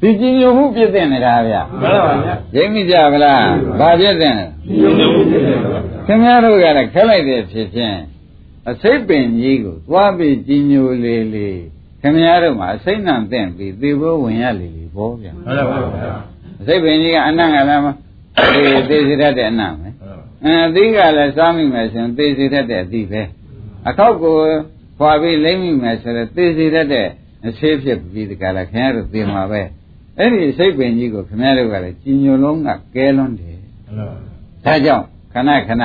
[0.00, 3.42] ဒီကြည်ညိုမှုပြည့်တဲ့နေတာဗျာမှန်ပါဗျာရိပ်မိကြဗလား
[3.80, 7.98] ဘာပြည့်တဲ့လဲညီညွတ်ပါဗျာခင်ဗျားတို့ကလည်းခက်လိုက်တဲ့ဖြစ်ချင်း
[8.70, 11.48] အစိတ်ပင်ကြီးကိုသွားပြီးကြီးညိုလေလေ
[12.00, 16.12] ခင်ဗျားတို့မှာအစိတ်နံသင့်ပြီးသေဘောဝင်ရလေလေဘောဗျာမှန်ပါဗျာ
[16.60, 17.88] အစိတ်ပင်ကြီးကအနံ့ကလည်းမ
[18.54, 19.88] သေသေစီတတ်တဲ့အနံ့ပဲ
[20.44, 23.22] အဲအသီးကလည်းစားမိမယ်ဆိုရင်သေစီတတ်တဲ့အသီးပဲ
[23.88, 24.36] အခောက်ကို
[24.98, 27.06] ခွာပြီးလိမ့်မိမယ်ဆိုရင်သေစီတတ်တဲ့
[27.46, 29.62] အဆေးဖြစ်ပြီးဒီကလာခင်ဗျားတို့သေမှာပဲ
[30.18, 33.58] အဲ့ဒီစိတ်ပင်ကြီးကိုခင်ဗျားတို့ကလည်းကြီးညိုလုံးကကဲလွန်းတယ်
[34.64, 35.84] ဒါကြောင့်ခဏခဏ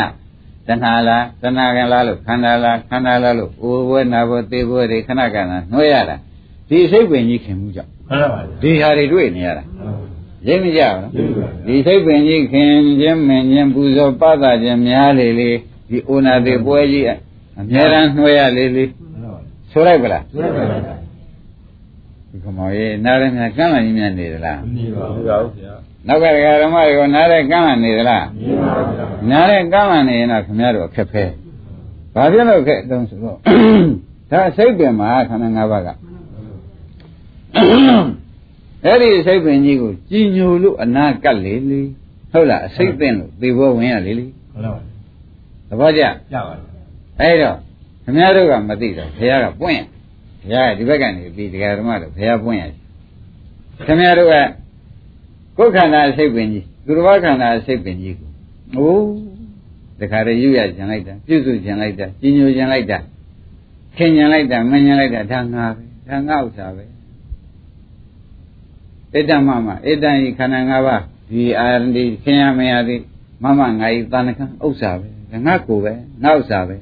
[0.67, 6.15] တဏှာလားတဏှာကလားလို့ခန္ဓာလားခန္ဓာလားလို့အိုးဘွဲနာဘွဲသေဘွဲတွေခဏခဏနှွှဲရတာ
[6.69, 9.63] ဒီစိတ်ပင်ကြီးခင်မှုကြောင့်မှန်ပါဗျာဒီဟာတွေတွေ့နေရတာ
[10.47, 10.81] ရိပ်မကြ
[11.13, 12.69] ဘူးရိပ်ပါဒီစိတ်ပင်ကြီးခင်
[13.01, 15.49] ခြင်းမင်ခြင်းပူဇော်ပသခြင်းများလေလေ
[15.89, 17.05] ဒီအိုနာသေးပွဲကြီး
[17.59, 18.83] အများရန်နှွှဲရလေလေ
[19.71, 20.95] ဆိုလိုက်ပလားမှန်ပါဗျာ
[22.29, 25.73] ဒီကမောရေနားရမြကမ်းလာကြီးများနေသလားညီပါဗျာဗျာ
[26.07, 26.25] နောက်က
[26.63, 31.23] ဓမ္မတွေကနားရကမ်းလာနေသလားညီပါဗျာနားတဲ့ကမ်းလာနေရင်တော့ခင်ဗျားတို့အခက်ဖဲ
[32.13, 33.37] ဘာဖြစ်လို့ခက်တုံးဆိုတော့
[34.31, 35.89] ဒါစိတ်ပင်မှာခန္ဓာ၅ပါးက
[38.85, 41.81] အဲ့ဒီစိတ်ပင်ကြီးကိုကြည်ညိုလို့အနာကပ်လေလေ
[42.31, 44.79] ဟုတ်လားအစိတ်ပင်လို့သေဘောဝင်ရလေလေမှန်ပါ
[45.69, 46.01] သဘောကျ
[46.33, 46.55] ရပါ
[47.21, 47.57] အဲ့တော့
[48.03, 49.81] ခင်ဗျားတို့ကမသိတော့ဘုရားကပွင့်
[50.43, 52.65] ဘုရားကဒီဘက်ကနေပြီးတရားဓမ္မတို့ဘုရားပွင့်ရ
[53.85, 54.35] ခင်ဗျားတို့က
[55.57, 58.29] ကိုယ်ခန္ဓာစိတ်ပင်ကြီးသူတော်ဘာခန္ဓာစိတ်ပင်ကြီးကို
[58.77, 59.07] အိုး
[59.99, 62.97] တခါတည်းယူရကျင်လိုက်တာပြုစုကျင်လိုက်တာကြီးညိုကျင်လိုက်တာ
[63.97, 66.85] ခင်ကျင်လိုက်တာမင်ကျင်လိုက်တာဒါငါပဲဒါငါဥစ္စာပဲ
[69.13, 73.01] ဣတ္တမမဣတ္တဤခန္ဓာ၅ပါးဒီအာရဏီခင်ရမရသည်
[73.43, 76.75] မမငါဤတဏ္ဍကံဥစ္စာပဲဒါငါကိုယ်ပဲငါဥစ္စာပဲ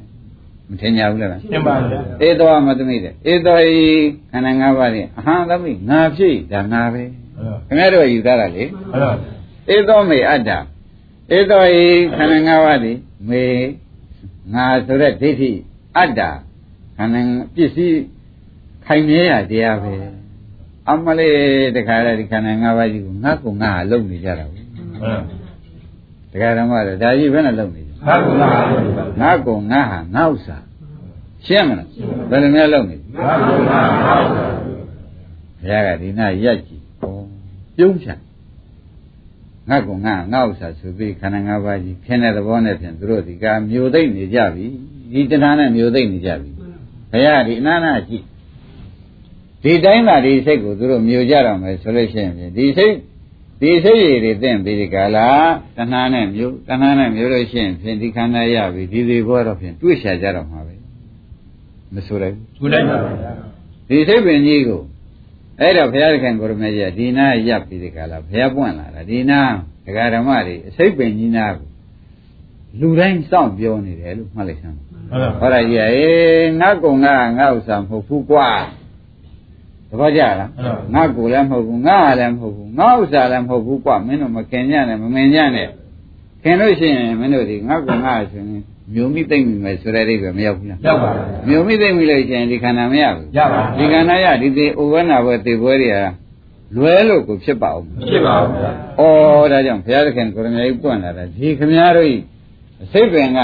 [0.69, 3.75] မထင်ကြဘူးလားဗျရှင်းပါဗျာဧသောမသမိတဲ့ဧသောဤ
[4.31, 7.03] ခန္ဓာ၅ပါးနဲ့အဟံသမိငါဖြစ်ဒါငါပဲ
[7.67, 9.11] ခင်ဗျားတို့ယူသားတာလေမှန်ပါ
[9.75, 10.51] ဧသောမေအတ္တ
[11.37, 11.83] ဧသောဤ
[12.15, 12.91] ခန္ဓာ၅ပါးဒီ
[13.29, 13.43] မေ
[14.53, 15.51] ငါဆိုတဲ့ဒိဋ္ဌိ
[15.97, 16.21] အတ္တ
[16.97, 17.21] ခန္ဓာ
[17.55, 18.01] ပစ္စည်း
[18.85, 19.93] ခိုင်မြဲရတရားပဲ
[20.89, 25.21] အမလေးတခါတည်းဒီခန္ဓာ၅ပါးကြီးကိုငါ့ကိုငါ့ဟာလုံနေကြတာဘူးမှန်
[26.31, 28.47] တခါတည်းမှတော့ဒါကြီးဘယ်နဲ့လုံနေကြပါဗျာ
[29.21, 30.57] ငါ့ကိုငါ့ဟာငါ့ဥစ္စာ
[31.45, 31.87] ရှင်းမလား
[32.29, 34.45] ဘယ်လိုများလုပ်နေငါကုဏငါဥစ္စာ
[35.59, 36.72] ဘုရားကဒီနာရက်ကြ
[37.81, 38.13] ည့်ဩပြုံးချံ
[39.69, 44.65] ငါကငါငါဥစ္စာဆိုပြီးခန္ဓာ၅ပါးကြီးခင်းတဲ့သဘောနဲ့ဖြင့်သူတို့ဒီကမျိုးသိမ့်နေကြပြီ
[45.11, 46.49] ဒီတဏှာနဲ့မျိုးသိမ့်နေကြပြီ
[47.11, 48.23] ဘုရားဒီအနာနာကြည့်
[49.63, 52.93] ဒီတိုင်းသာဒီစိတ်ကိုသူတို့မျိုးကြတော့မယ်ဆိုလို့ရှိရင်ဖြင့်ဒီစိတ်
[53.61, 55.29] ဒီစိတ်ရည်တွေသင်ပြီးဒီကလာ
[55.77, 60.75] တဏှာနဲ့မျိုးတဏှာနဲ့မျိုးလို့ရှိရင်ဖြင့်ဒီခန္ဓာရပြီဒီဒီဘောတော့ဖြင့်တွေ့ရှာကြတော့မှာပဲ
[61.93, 63.31] မဆိုလိုက်ဘူးကုလိုက်ပါဗျာ
[63.89, 64.81] ဒီစိတ်ပင်ကြီးကို
[65.61, 69.41] အဲ့တော့ဘုရားသခင်ကိုရမေကြီးကဒီနာရပ်ပြီးဒီကလာဘုရားပွင့်လာတာဒီနာ
[69.85, 71.67] ဒကာဓမ္မတွေအစိတ်ပင်ကြီးနာကို
[72.79, 78.49] လူတိုင်းစောင့်ပြောနေတယ်လို့မှတ်လိုက်စမ်းဟုတ်ပါဟောရကြီးကအေးငါကုံငါငါဥစ္စာမဟုတ်ဘူးကွာ
[79.89, 80.49] သဘောကျလား
[80.93, 85.67] ငါကိုလည်းမဟုတ်ဘူးငါလည်းမဟုတ်ဘူးငါဥစ္စာလည်းမဟုတ်ဘူးကွာမင်းတို့မခင်ညနဲ့မမင်ညနဲ့
[86.43, 95.97] ခင်လို့ရှိရင်မင်းတို့ဒီငါကုံငါဆိုရင် မျိုးမိသိမ့်မိမယ်ဆိုတဲ့အိဗယ်မရောက်ဘူးလားရောက်ပါဗျာမျိုးမိသိမ့်မိလို့ရှိရင်ဒီခန္ဓာမရဘူးရပါဒီကဏ္ဍရဒီသေးဥဝနာဘွယ်သေပွဲတွေက
[96.75, 99.03] လွဲလို့ကိုဖြစ်ပါဦးဖြစ်ပါဘူးဗျာ။ဩ
[99.51, 102.15] ဒါကြောင့်ဘုရားသခင်ကိုရမေကြီးပွင့်လာတာဒီခမည်းတော်ဤ
[102.83, 103.39] အစိတ်ပင်က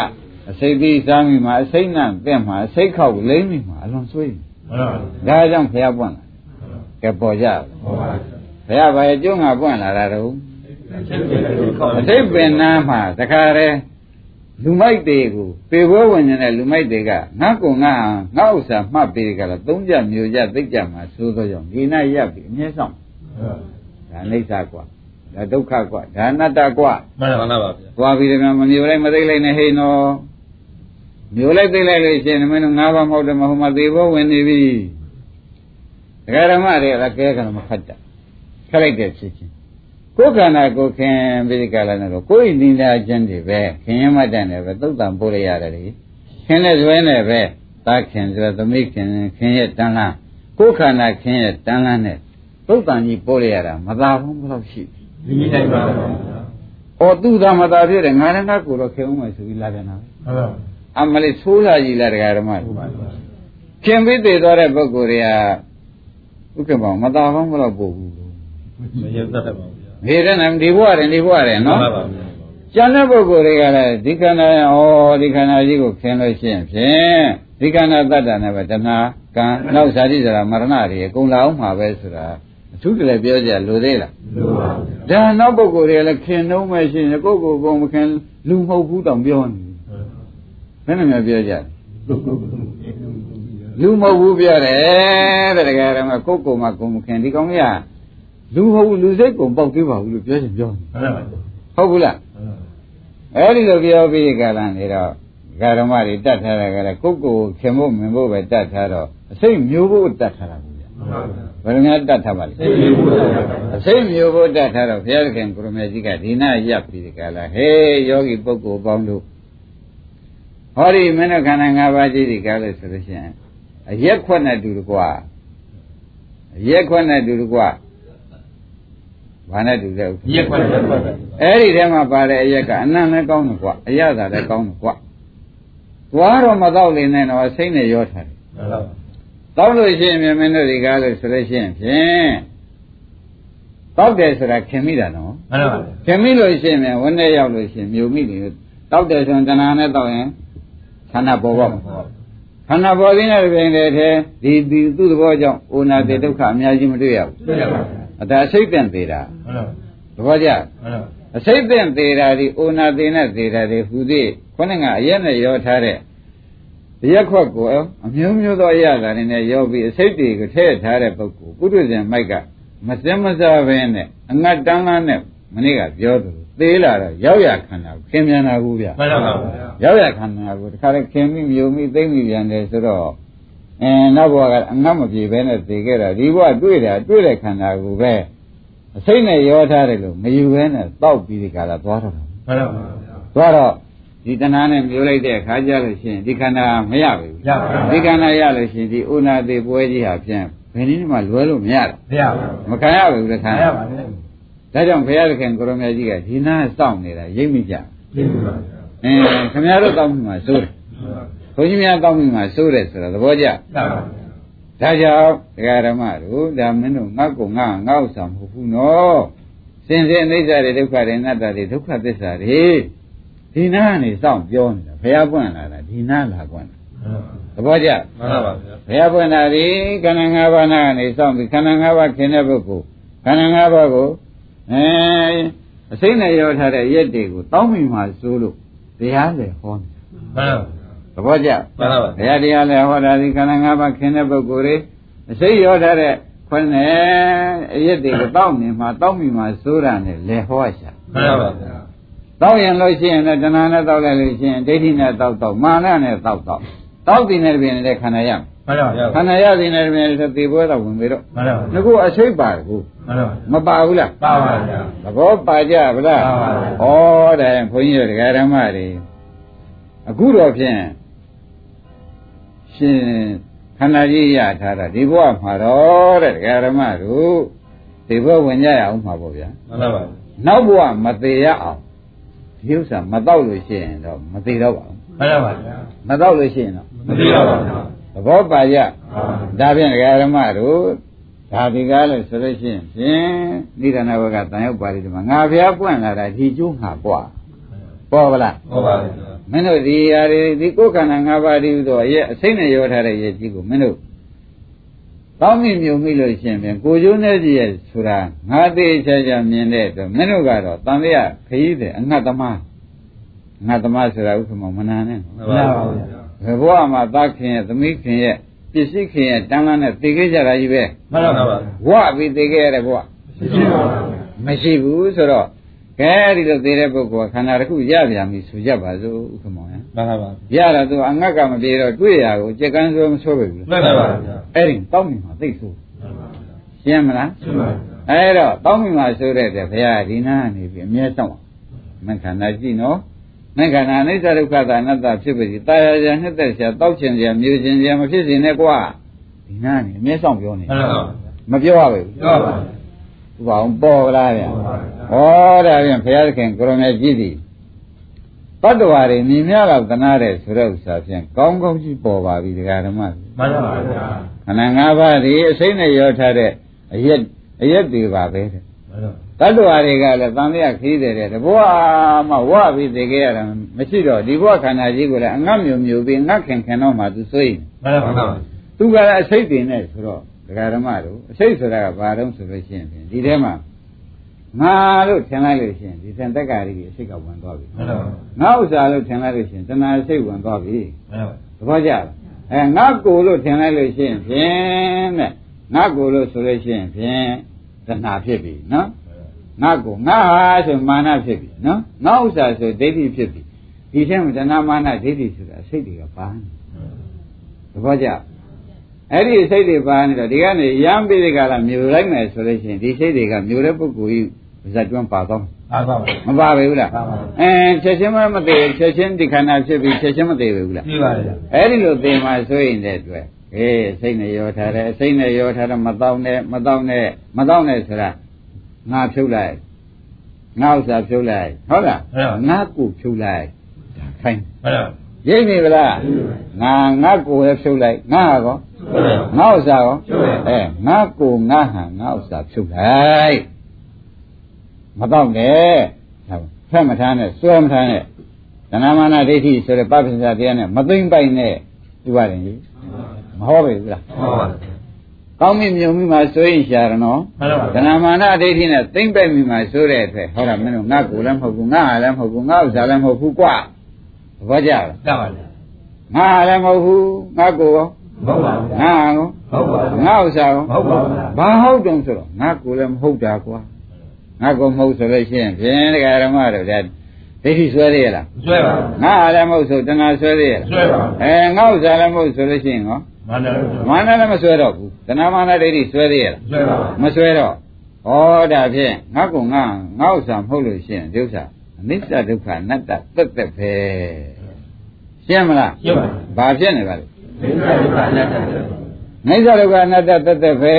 [0.50, 6.24] အစိတ်သီးစားမိမှာအစိတ်နံတဲ့မှာအစိတ်ခောက်လိမ့်မိမှာအလွန်ဆွေးဟုတ်ပါဘူး။ဒါကြောင့်ဘုရားပွင့်လာ။
[7.04, 8.22] ကဲပေါ်ကြတယ်ဟုတ်ပါဘူး။
[8.68, 10.32] ဘုရားဘာရဲ့ကျုံးကပွင့်လာတာတော့
[11.08, 13.76] ဖြစ်ဖြစ်လို့ခေါ်အစိတ်ပင်နာမှာတခါတည်း
[14.64, 17.94] လူမိုက်တွေကိုပေပွဲဝင်နေတဲ့လူမိုက်တွေကငါကုံငါ
[18.38, 24.84] ငါဥစ္စာမှတ်ပေးကြတော့သုံးကြမျိုးကြသိကြမှာသိုးသောကြောင့်ဒီနာရပ်ပြီးအမြဲဆောင်ဒါအိဋ္ဌကွာ
[25.36, 30.04] ဒါဒုက္ခကွာဒါအနတ္တကွာမှန်ပါပါဗျာသွားပြီးတော့မမျိုးလိုက်မသိလိုက်နဲ့ဟိနော်
[31.36, 34.62] မျိုးလိုက်သိလိုက်လို့ရှိရင်မင်းတို့ငါးပါးမဟုတ်တယ်မဟုတ်မှသေဘောဝင်နေပြီ
[36.26, 37.96] ဒကာဓမ္မတွေကလည်းကဲကလည်းမခတ်တာ
[38.70, 39.54] ခက်လိုက်တဲ့ဖြစ်ချင်း
[40.22, 45.84] ကိုယ်ခန္ဓာကိုယ်ခင်ပြီးဒီကလာနဲ့တော့ကိုယ်ဤနိဒာချင်းတွေပဲခင်ရမတန်တယ်ပဲသုတ်တံပို့လိုက်ရတယ်လေ
[46.46, 47.42] ခင်တဲ့ဇွဲနဲ့ပဲ
[47.86, 50.14] သာခင်ဆိုတော့သမိခင်ခင်ရဲ့တန်လား
[50.60, 52.18] ကိုယ်ခန္ဓာခင်ရဲ့တန်လားနဲ့
[52.68, 56.40] သုတ်တံကြီးပို့လိုက်ရတာမသာဘူးဘယ်လောက်ရှိပြီဒီနည်းတိုင်းပါဗျာ။
[57.02, 60.58] အော်သူသာမသာဖြစ်တယ်ငါလည်းငါကိုယ်တော့ခင်အောင်မယ်ဆိုပြီးလာပြန်တာပဲဟုတ်ပါဘူး။
[61.00, 63.10] အမလေးဆိုးလာကြီးလားတရားဓမ္မဟုတ်ပါဘူး။
[63.86, 65.28] ခင်ပြီးသေးသွားတဲ့ပုဂ္ဂိုလ်တွေက
[66.58, 68.32] ဥက္ကမောင်မသာကောင်းဘယ်တော့ပို့ဘူးလို့
[69.02, 72.26] မယုံတတ်ပါဘူးဗျာ။ နေတယ်နဲ့ဒီဘဝတယ်ဒီဘဝတယ်နော်မှန်ပါဗျာ။
[72.74, 74.78] ကျန်တဲ့ပုဂ္ဂိုလ်တွေကလည်းဒီခန္ဓာဩ
[75.22, 77.24] ဒီခန္ဓာကြီးကိုခင်လို့ရှိရင်ဖြင့်
[77.60, 78.98] ဒီခန္ဓာတတ္တနဲ့ပဲတဏှာ
[79.36, 82.26] ကံနောက်ဇာတိဇရာမရဏတွေအကုန်လာအောင်မှာပဲဆိုတာ
[82.74, 84.68] အထူးတလည်းပြောကြလိုသေးလားလို့ပါ
[85.10, 88.08] ဗျာဒါနောက်ပုဂ္ဂိုလ်တွေကလည်းခင်တော့မှရှိရင်ကိုယ့်ကိုယ်ကိုယ်မခင်
[88.50, 89.60] လူမဟုတ်ဘူးတောင်ပြောနေ
[90.86, 91.60] တယ်ဘယ်နဲ့များပြောကြလဲ
[93.82, 97.99] လူမဟုတ်ဘူးပြောတယ်တဲ့တကယ်တော့ကိုယ့်ကိုယ်မှကိုယ်မခင်ဒီကောင်ကြီးက
[98.56, 101.40] လူမဟုတ်ဘူးလူစိတ်ကိုပေါက်သေးပါဘူးလို့ပြောရင်ပြောနေဟုတ်ပါဘူး
[101.76, 102.18] ဟုတ်ဘူးလား
[103.36, 105.12] အဲ့ဒီလိုပြောပြီးကြလာနေတော့
[105.60, 113.32] ဂရမတွေတတ်ထားတာကလည်းကိုယ့်ကိုယ်ခင်ဖို့မင်ဖို့ပဲတတ်ထားတော့အစိတ်မျိုးဖို့တတ်ထားတာဘူးဗျဟုတ်ပါဘူးဘယ်လိုများတတ်ထားပါလဲသိပြီဘုရား
[113.76, 119.22] အစိတ်မျိုးဖို့တတ်ထားတော့ဘုရားခင်ကိုရမေကြီးကဒီနာရပ်ပြီးကြလာဟေးယောဂီပုဂ္ဂိုလ်ပေါင်းတို့
[120.76, 123.34] ဟောဒီမင်းတို့ခန္ဓာ၅ပါးကြီးဒီကားလို့ဆိုလို့ရှိရင်
[123.92, 125.08] အရက်ခွက်နဲ့တူတကွာ
[126.58, 127.68] အရက်ခွက်နဲ့တူတကွာ
[129.52, 134.94] ဘာနဲ့တူလဲဥက္ကဋ္ဌရက်ခွက်ရက်ခွက်ပဲအဲ့ဒီထဲမှာပါတဲ့အရက်ကအနံ့လည်းကောင်းတယ်ကွာအရသာလည်းကောင်းတယ်ကွာ
[136.12, 139.00] သွားတော့မတော့လေနဲ့တော့စိတ်နဲ့ရောထားတယ်ဟုတ်ပါဘူး
[139.58, 142.32] တောက်လို့ရှိရင်မြင်မင်းတို့ဒီကားလို့ဆိုလို့ရှိရင်ဖြင့်
[143.98, 148.40] တောက်တယ်ဆိုတာခင်မိတာနော်မှန်ပါဘူးခင်မိလို့ရှိရင်မြင်ဝန်းထဲရောက်လို့ရှိရင်မြုံမိတယ်
[148.92, 150.28] တောက်တယ်ဆိုရင်တဏှာနဲ့တောက်ရင်
[151.12, 151.80] ခန္ဓာပေါ်ပါမှာ
[152.68, 154.08] ခန္ဓာပေါ်ခြင်းနဲ့ပြင်တဲ့ထဲ
[154.44, 159.76] ဒီဒီသူ့သဘောကြောင့်အိုနာတေဒုက္ခအများကြီးမတွေ့ရဘူးသိရပါဘူး အဒါစိတ်တန့်သေးတာဟုတ်ပါဘူး
[160.16, 165.98] သဘောကျဟုတ်ပါဘူးအစိတ်တန့်သေးတာဒီအိုနာတေနဲ့သေးတာဒီဟူသည်ခေါင်းကအရက်နဲ့ရောထားတဲ့
[167.12, 167.68] ရက်ခွက်ကို
[168.06, 172.34] အမျိုးမျိုးသောအရာတွေနဲ့ရောပြီးအစိတ်တွေကိုထည့်ထားတဲ့ပုဂ္ဂိုလ်ပုထုဇဉ်မိုက်က
[172.88, 175.20] မစင်မစားပဲနဲ့အငတ်တန်းလန်းနဲ့
[175.56, 179.52] မနေ့ကပြောသလိုသေးလာတော့ရောက်ရခန္ဓာကိုခင်ပြန်တာကူဗျမှန်ပါဘူး
[179.84, 183.12] ရောက်ရခန္ဓာကိုတခါလေခင်မိမြုံမိသိမ့်မိပြန်တယ်ဆိုတော့
[183.82, 188.14] အဲနောက်ဘဝကအငတ်မပြေပဲနဲ့သိခဲ့တာဒီဘဝတွေ့တာတွေ့တဲ့ခန္ဓာကိုပဲ
[188.98, 193.74] အစိတ်နဲ့ရောထားတယ်လို့မယူဘဲနဲ့တောက်ပြီးဒီကလာသွားတော့တာမှန်ပါဘူးသွားတော့
[194.26, 207.76] ဒီတဏှာနဲ့မျိုးလိုက်တဲ့အခါကျလို့ရှိရင်ဒီခန္ဓာမရဘူးရပါဘူးဒီခန္ဓာရလို့ရှိရင်ဒီဥနာသေးပွဲကြီးဟာဖြင့်ဘယ်နည်းမှလွယ်လို့မရတော့မရပါဘူးမခံရဘူးတခါမရပါဘူးဒါကြောင့်ဘုရားသခင်ကိုရမကြီးကဒီနာစောင့်နေတာရိပ်မိကြ
[208.14, 210.72] သိပြီပါဗျာအင်းခင်ဗျားတို့တောင်းမိမှာစိုးတယ်
[211.60, 214.00] ဘုန်းကြီးများတောင်းမိမှာစိုးတယ်ဆိုတာသဘောကျသာပါ
[214.82, 219.22] ဒါကြောင့်ဒကာဓမ္မတို့ဒါမင်းတို့ငါ့ကိုငါငါ့ဥစ္စာမဟုတ်ဘူးနော်
[219.88, 222.64] စင်စစ်အိဋ္ဌာတွေဒုက္ခတွေအနတ္တတွေဒုက္ခသစ္စာတွေ
[223.54, 226.78] ဒီနာကနေစောင့်ပြောနေတာဘုရားပွင့်လာတာဒီနာလာပွင့်လာ
[227.56, 229.66] သဘောကျမှန်ပါပါဗျာဘုရားပွင့်တာဒီ
[230.04, 232.86] ခန္ဓာ၅ပါးနာကနေစောင့်ပြီးခန္ဓာ၅ပါးခင်တဲ့ပုဂ္ဂိုလ်
[233.26, 234.10] ခန္ဓာ၅ပါးကို
[234.72, 234.84] အဲ
[235.94, 238.56] အစိမ့်နဲ့ရောထားတဲ့ရက်တွေကိုတောင်းမိမှစိုးလို့
[239.00, 239.90] တရားလေဟောတယ်
[240.38, 240.79] မှန်ပါသ
[241.26, 244.76] ဘောကျမှန်ပါပါဘုရားတရားလည်းဟောတာဒီခန္ဓာ၅ပါးခင်တဲ့ပုဂ္ဂိုလ်တွေ
[245.32, 246.14] အစိမ့်ရောထားတဲ့
[246.50, 246.94] ခွန်းနဲ့
[247.76, 251.76] အရက်တွေကိုတောင်းနေမှတောင်းမိမှစိုးတာနဲ့လေဟောရှာမှန်ပါပါဗျာ
[252.42, 256.62] တောက်ရင်လို့ရှိရင်လည်းတဏှာနဲ့တောက်လိုက်လို့ရှိရင်ဒိဋ္ဌိနဲ့တောက်တောက်မာနနဲ့တောက်တောက်
[257.08, 262.78] တောက်တင်တဲ့ပြင်နဲ့ခန္ဓာရမယ်မှန်ပါဗျာခန္ဓာရတင်တဲ့ပြင်နဲ့သေပွဲတော့ဝင်ပြီတော့မှန်ပါငါကအစိတ်ပါကူ
[263.08, 268.88] မှန်ပါမပါဘူးလားပါပါဗျာသဘောပါကြဗလားပါပါဩဒါရင်ဘုန်းကြီးတို့တရားဓမ္မတွေ
[270.10, 270.80] အခုတော့ဖြင့်
[272.80, 273.00] ရှင်
[273.78, 277.38] ခန္ဓာကြီးရထားတာဒီဘဝမှာတော့တဲ့တရားဓမ္မတို့
[278.08, 280.02] ဒီဘဝဝင်ကြရအောင်မှာပေါ့ဗျာမှန်ပါပါ
[280.48, 281.80] နောက်ဘဝမသေးရအောင်
[282.68, 285.76] ဒီဥစ္စာမတော့လို့ရှိရင်တော့မသေးတော့ပါဘူးမှန်ပါပါဗျာ
[286.08, 287.80] မတော့လို့ရှိရင်တော့မသိတော့ပါဗျာ
[288.14, 288.86] သဘောပါကြပါ
[289.60, 290.84] ဒါဖြင့်ဒကာရမတို့
[291.52, 293.32] ဒါဒီကားလို့ဆိုလို့ရှိရင်ဖြင့်
[293.80, 297.28] နိဒာနဘကတန်ရောက်ပါလိမ့်ဒီမှာငါဖျားပွင့်လာတာဒီကျိုးငါပွား
[298.12, 303.98] ပေါ်ပါလားဟုတ်ပါဗျာ မင်းတို့ဒီຢာတွေဒီကိုယ်ခန္ဓာ၅ပါးဒီဥသောရဲ့အစိမ့်နဲ့ရောထားတဲ့ရဲ့ကြီးကိုမင်းတို့
[305.42, 308.18] တောင်းမိမြုံမိလို့ရှိရင်ဖြင့်ကိုကျိုးနဲ့ကြီးရဲ့ဆိုတာ
[308.50, 312.60] ငါသေးချာချာမြင်တဲ့အတွက်မင်းတို့ကတော့တန်လျာခရီးတဲ့အငတ်သမား
[313.62, 318.36] အငတ်သမားဆိုတာဥက္ကမမနာနဲ့မှန်ပါပါဗျာဘယ်ဘဝမှာသားခင်ရဲ့သမီးခင်ရဲ့
[318.72, 321.58] ပစ္စည်းခင်ရဲ့တန်းလန်းနဲ့တည်ခဲ့ကြတာကြီးပဲမှန်ပါပါ
[321.88, 322.98] ဝပြီးတည်ခဲ့ရတဲ့ဘဝ
[323.38, 325.48] ရှိပါပါဗျာမရှိဘူးဆိုတော့
[326.00, 336.28] ကဲဒီလိုသေးတဲ့ပုဂ္ဂိုလ်ကခန္ဓာတစ်ခုရပြန်ပြီဆိုကြပါစို့ဥက္ကမောင်ရမှန်ပါပါရတာသူအငတ်ကမပြေတော့တွေ့ရကိုကြက်ကန်းဆိုမဆိုးပဲဘူးမှန်ပါပါဗျာအဲ့ဒီတောင်းမိမှာသိဆိုးမှန်ပါပါ
[336.84, 337.74] ရှင်းမလားရှိပါပါ
[338.10, 341.36] အဲ့တော့တောင်းမိမှာဆိုတဲ့တဲ့ဘုရားဒီနာကနေပြီးအမြဲဆောင်
[342.08, 342.98] မခန္ဓာကြည့်နော်
[343.58, 348.78] မခန္ဓာအနိစ္စဒုက္ခသာအနတ္တဖြစ်ပါစီတာယာရာနှစ်သက်ဆရာတောက်ချင်ဆရာမျိုးချင်ဆရာမဖြစ်စေနဲ့ကွာ
[349.48, 351.02] ဒီနာကနေအမြဲဆောင်ပြောနေမှန်ပါပါ
[351.52, 352.54] မပြောရဘူးပြောပါပါ
[353.40, 354.48] ဥပအောင်ပေါ်လားဗျာ
[355.12, 357.36] ပေါ်ပါဗျာဩဒါဖြင့်ဘုရားသခင်ကိုရမေကြည့်သည်
[358.64, 364.06] တတ္တဝါတွေမြင်များတော့တနာတဲ့ဆိုတဲ့ဥစ္စာဖြင့်ကောင်းကောင်းကြီးပေါ်ပါပြီဒကာဓမ္မမှန်ပါပါဗျာ
[364.46, 366.52] ခန္ဓာ၅ပါးဒီအစိမ့်နဲ့ရောထားတဲ့
[366.96, 367.20] အရက်
[367.64, 369.02] အရက်တွေပါပဲတဲ့မှန်
[369.40, 373.44] ပါတတ္တဝါတွေကလည်းတန်လျာခီးတယ်တဲ့တဘွားမှဝပြီးသိခဲ့ရတာ
[373.78, 378.26] မရှိတော့ဒီဘဝခန္ဓာကြီးကိုလည်းအငတ်မြုံမြုံပြီးငတ်ခင်ခင်တော့မှသူစိုးရင်မှန်ပါပါ
[378.78, 383.54] သူကလည်းအစိတ်တင်နေဆိုတော့ဒကာဓမ္မတို့အစိတ်ဆိုတာကဘာတုံးဆိုလို့ရှိရင်ဖြင့်ဒီထဲမှာ
[384.62, 384.76] ငါ
[385.08, 388.08] လို့ထင်လိုက်လို့ရှိရင်ဒီသင်တက္ကာရီအစိတ်ကဝင်သွားပြီမှန်ပါပါ
[388.42, 390.78] ငါဥစ္စာလို့ထင်လိုက်လို့ရှိရင်တဏှာစိတ်ဝင်သွားပြီ
[391.12, 392.04] မှန်ပါသဘောကျလား
[392.52, 395.32] အဲငါကိုလို့ထင်လိုက်လို့ရှိရင်ဖြင့်တဲ့
[395.76, 397.28] ငါကိုလို့ဆိုလို့ရှိရင်ဖြင့်
[397.88, 398.88] တဏှာဖြစ်ပြီနော်
[399.62, 403.42] ငါကိုငါဟာဆိုမာနဖြစ်ပြီနော်ငါဥစ္စာဆိုဒိဋ္ဌိဖြစ်ပြီ
[403.92, 406.42] ဒီထဲမှာတဏှာမာနဒိဋ္ဌိဆိုတာစိတ်တွေကပါနေ
[407.72, 408.08] သဘောကျ
[409.14, 414.26] အဲ့ဒီစိတ်တွေပါနေတော့ဒီကနေရမ်းပြီးဒီကလာမြူလိုက်မယ်ဆိုလို့ရှိရင်ဒီစိတ်တွေကမြူတဲ့ပုဂ္ဂိုလ်ကြီး
[414.74, 415.42] ဇတ်ကျွမ်းပါတော့
[415.72, 417.52] ပါပါပါမပါပဲဘူးလားပါပါအဲ
[417.84, 427.06] ချက်ချင်းမမသေးချက်ချင်းဒီခန္ဓာဖြစ်ပြီးချက်ချင်းမသေးပဲဘူးလားရှိပါဗျာအဲ့ဒီလိုသေမှဆိုရင်တဲ့အတွက်အေးစိတ်နဲ့ရောထားတယ်စိတ်နဲ့ရောထားတယ်မတော့နဲ့မတော့နဲ့
[427.38, 428.10] မတော့နဲ့ဆိုတာ
[428.92, 429.56] ငါဖြုတ်လိုက်
[430.62, 432.02] ငါဥစ္စာဖြုတ်လိုက်ဟုတ်လား
[432.50, 433.46] ငါကိုဖြုတ်လိုက်
[433.98, 434.86] ဒါခိုင်းမှန်ပါ
[435.30, 435.96] ရိပ်နေဗလား
[436.62, 438.69] ငါငါကိုလည်းဖြုတ်လိုက်ငါဟာကောမှန်ပါ
[439.38, 439.96] ငါဥစ္စာကော
[440.48, 443.40] အဲငါကိုငါဟာငါဥစ္စာဖြုတ်လိုက်
[445.00, 445.78] မတော့နဲ့
[446.72, 448.02] ဖက်မထားနဲ့စွဲမထားနဲ့
[448.72, 451.54] သဏ္ဍမာနဒိဋ္ဌိဆိုတဲ့ပပ္ပစ္စတရားနဲ့မသိမ့်ပိုက်နဲ့
[452.04, 452.60] ဒီပါတယ်ကြီး
[453.40, 454.48] မဟုတ်ပဲဘူးလားဟုတ်ပါ
[455.42, 463.56] ကောင်းပြီမြုံပြီမှာဆိုရင်ရှာရနော်မှန်ပါသဏ္ဍမာနဒိဋ္ဌိနဲ့သိမ့်ပိုက်ပြီမှာဆိုတဲ့အတွက်ဟောတာမင်းတို့ငါကိုယ်လည်းမဟုတ်ဘူးငါဟာလည်းမဟုတ်ဘူးငါဥစ္စာလည်းမဟုတ်ဘူးကွာ
[464.38, 465.46] သဘောကျလားတပါဗျာ
[466.16, 467.88] ငါဟာလည်းမဟုတ်ဘူးငါကိုယ်ရော
[468.28, 473.60] ဟုတ်ပါဗျာငါဟာကောဟုတ်ပါဗျာငါဥစ္စာရောဟုတ်ပါဗျာဘာဟုတ်တုံးဆိုတော့ငါကိုယ်လည်းမဟုတ်တာကွာ
[474.42, 476.78] ငါကိုယ်မဟုတ်ဆိုလို့ရှိရင်ဖြင့်တရားဓမ္မတို့ဒါ
[477.44, 483.54] ဒိဋ္ဌိဆွဲသေးရလားဆွဲပါငါဟာလည်းမဟုတ်ဆိုတဏှာဆွဲသေးရလားဆွဲပါအဲငါဥစ္စာလည်းမဟုတ်ဆိုလို့ရှိရင်ဟောမှန်တယ်
[483.90, 488.12] မာနလည်းမဆွဲတော့ဘူးတဏှာမာနဒိဋ္ဌိဆွဲသေးရလားဆွဲပါမဆွဲတော့ဩ
[488.54, 489.64] ဒါဖြင့်ငါကငါ
[490.00, 491.44] ငါဥစ္စာမဟုတ်လို့ရှိရင်ဒီဥစ္စာ
[491.80, 493.72] အနိစ္စဒုက္ခအနတ္တသက်သက်ပဲ
[495.26, 496.06] ရှင်းမလားရှင်းပါ
[496.38, 497.06] ဘာဖြစ်နေပါလဲ
[497.42, 498.80] ဒိဋ္ဌိကလည်းတတ်တယ်
[499.28, 500.76] နိစ္စဒုက္ခအနတ္တသက်သက်ပဲ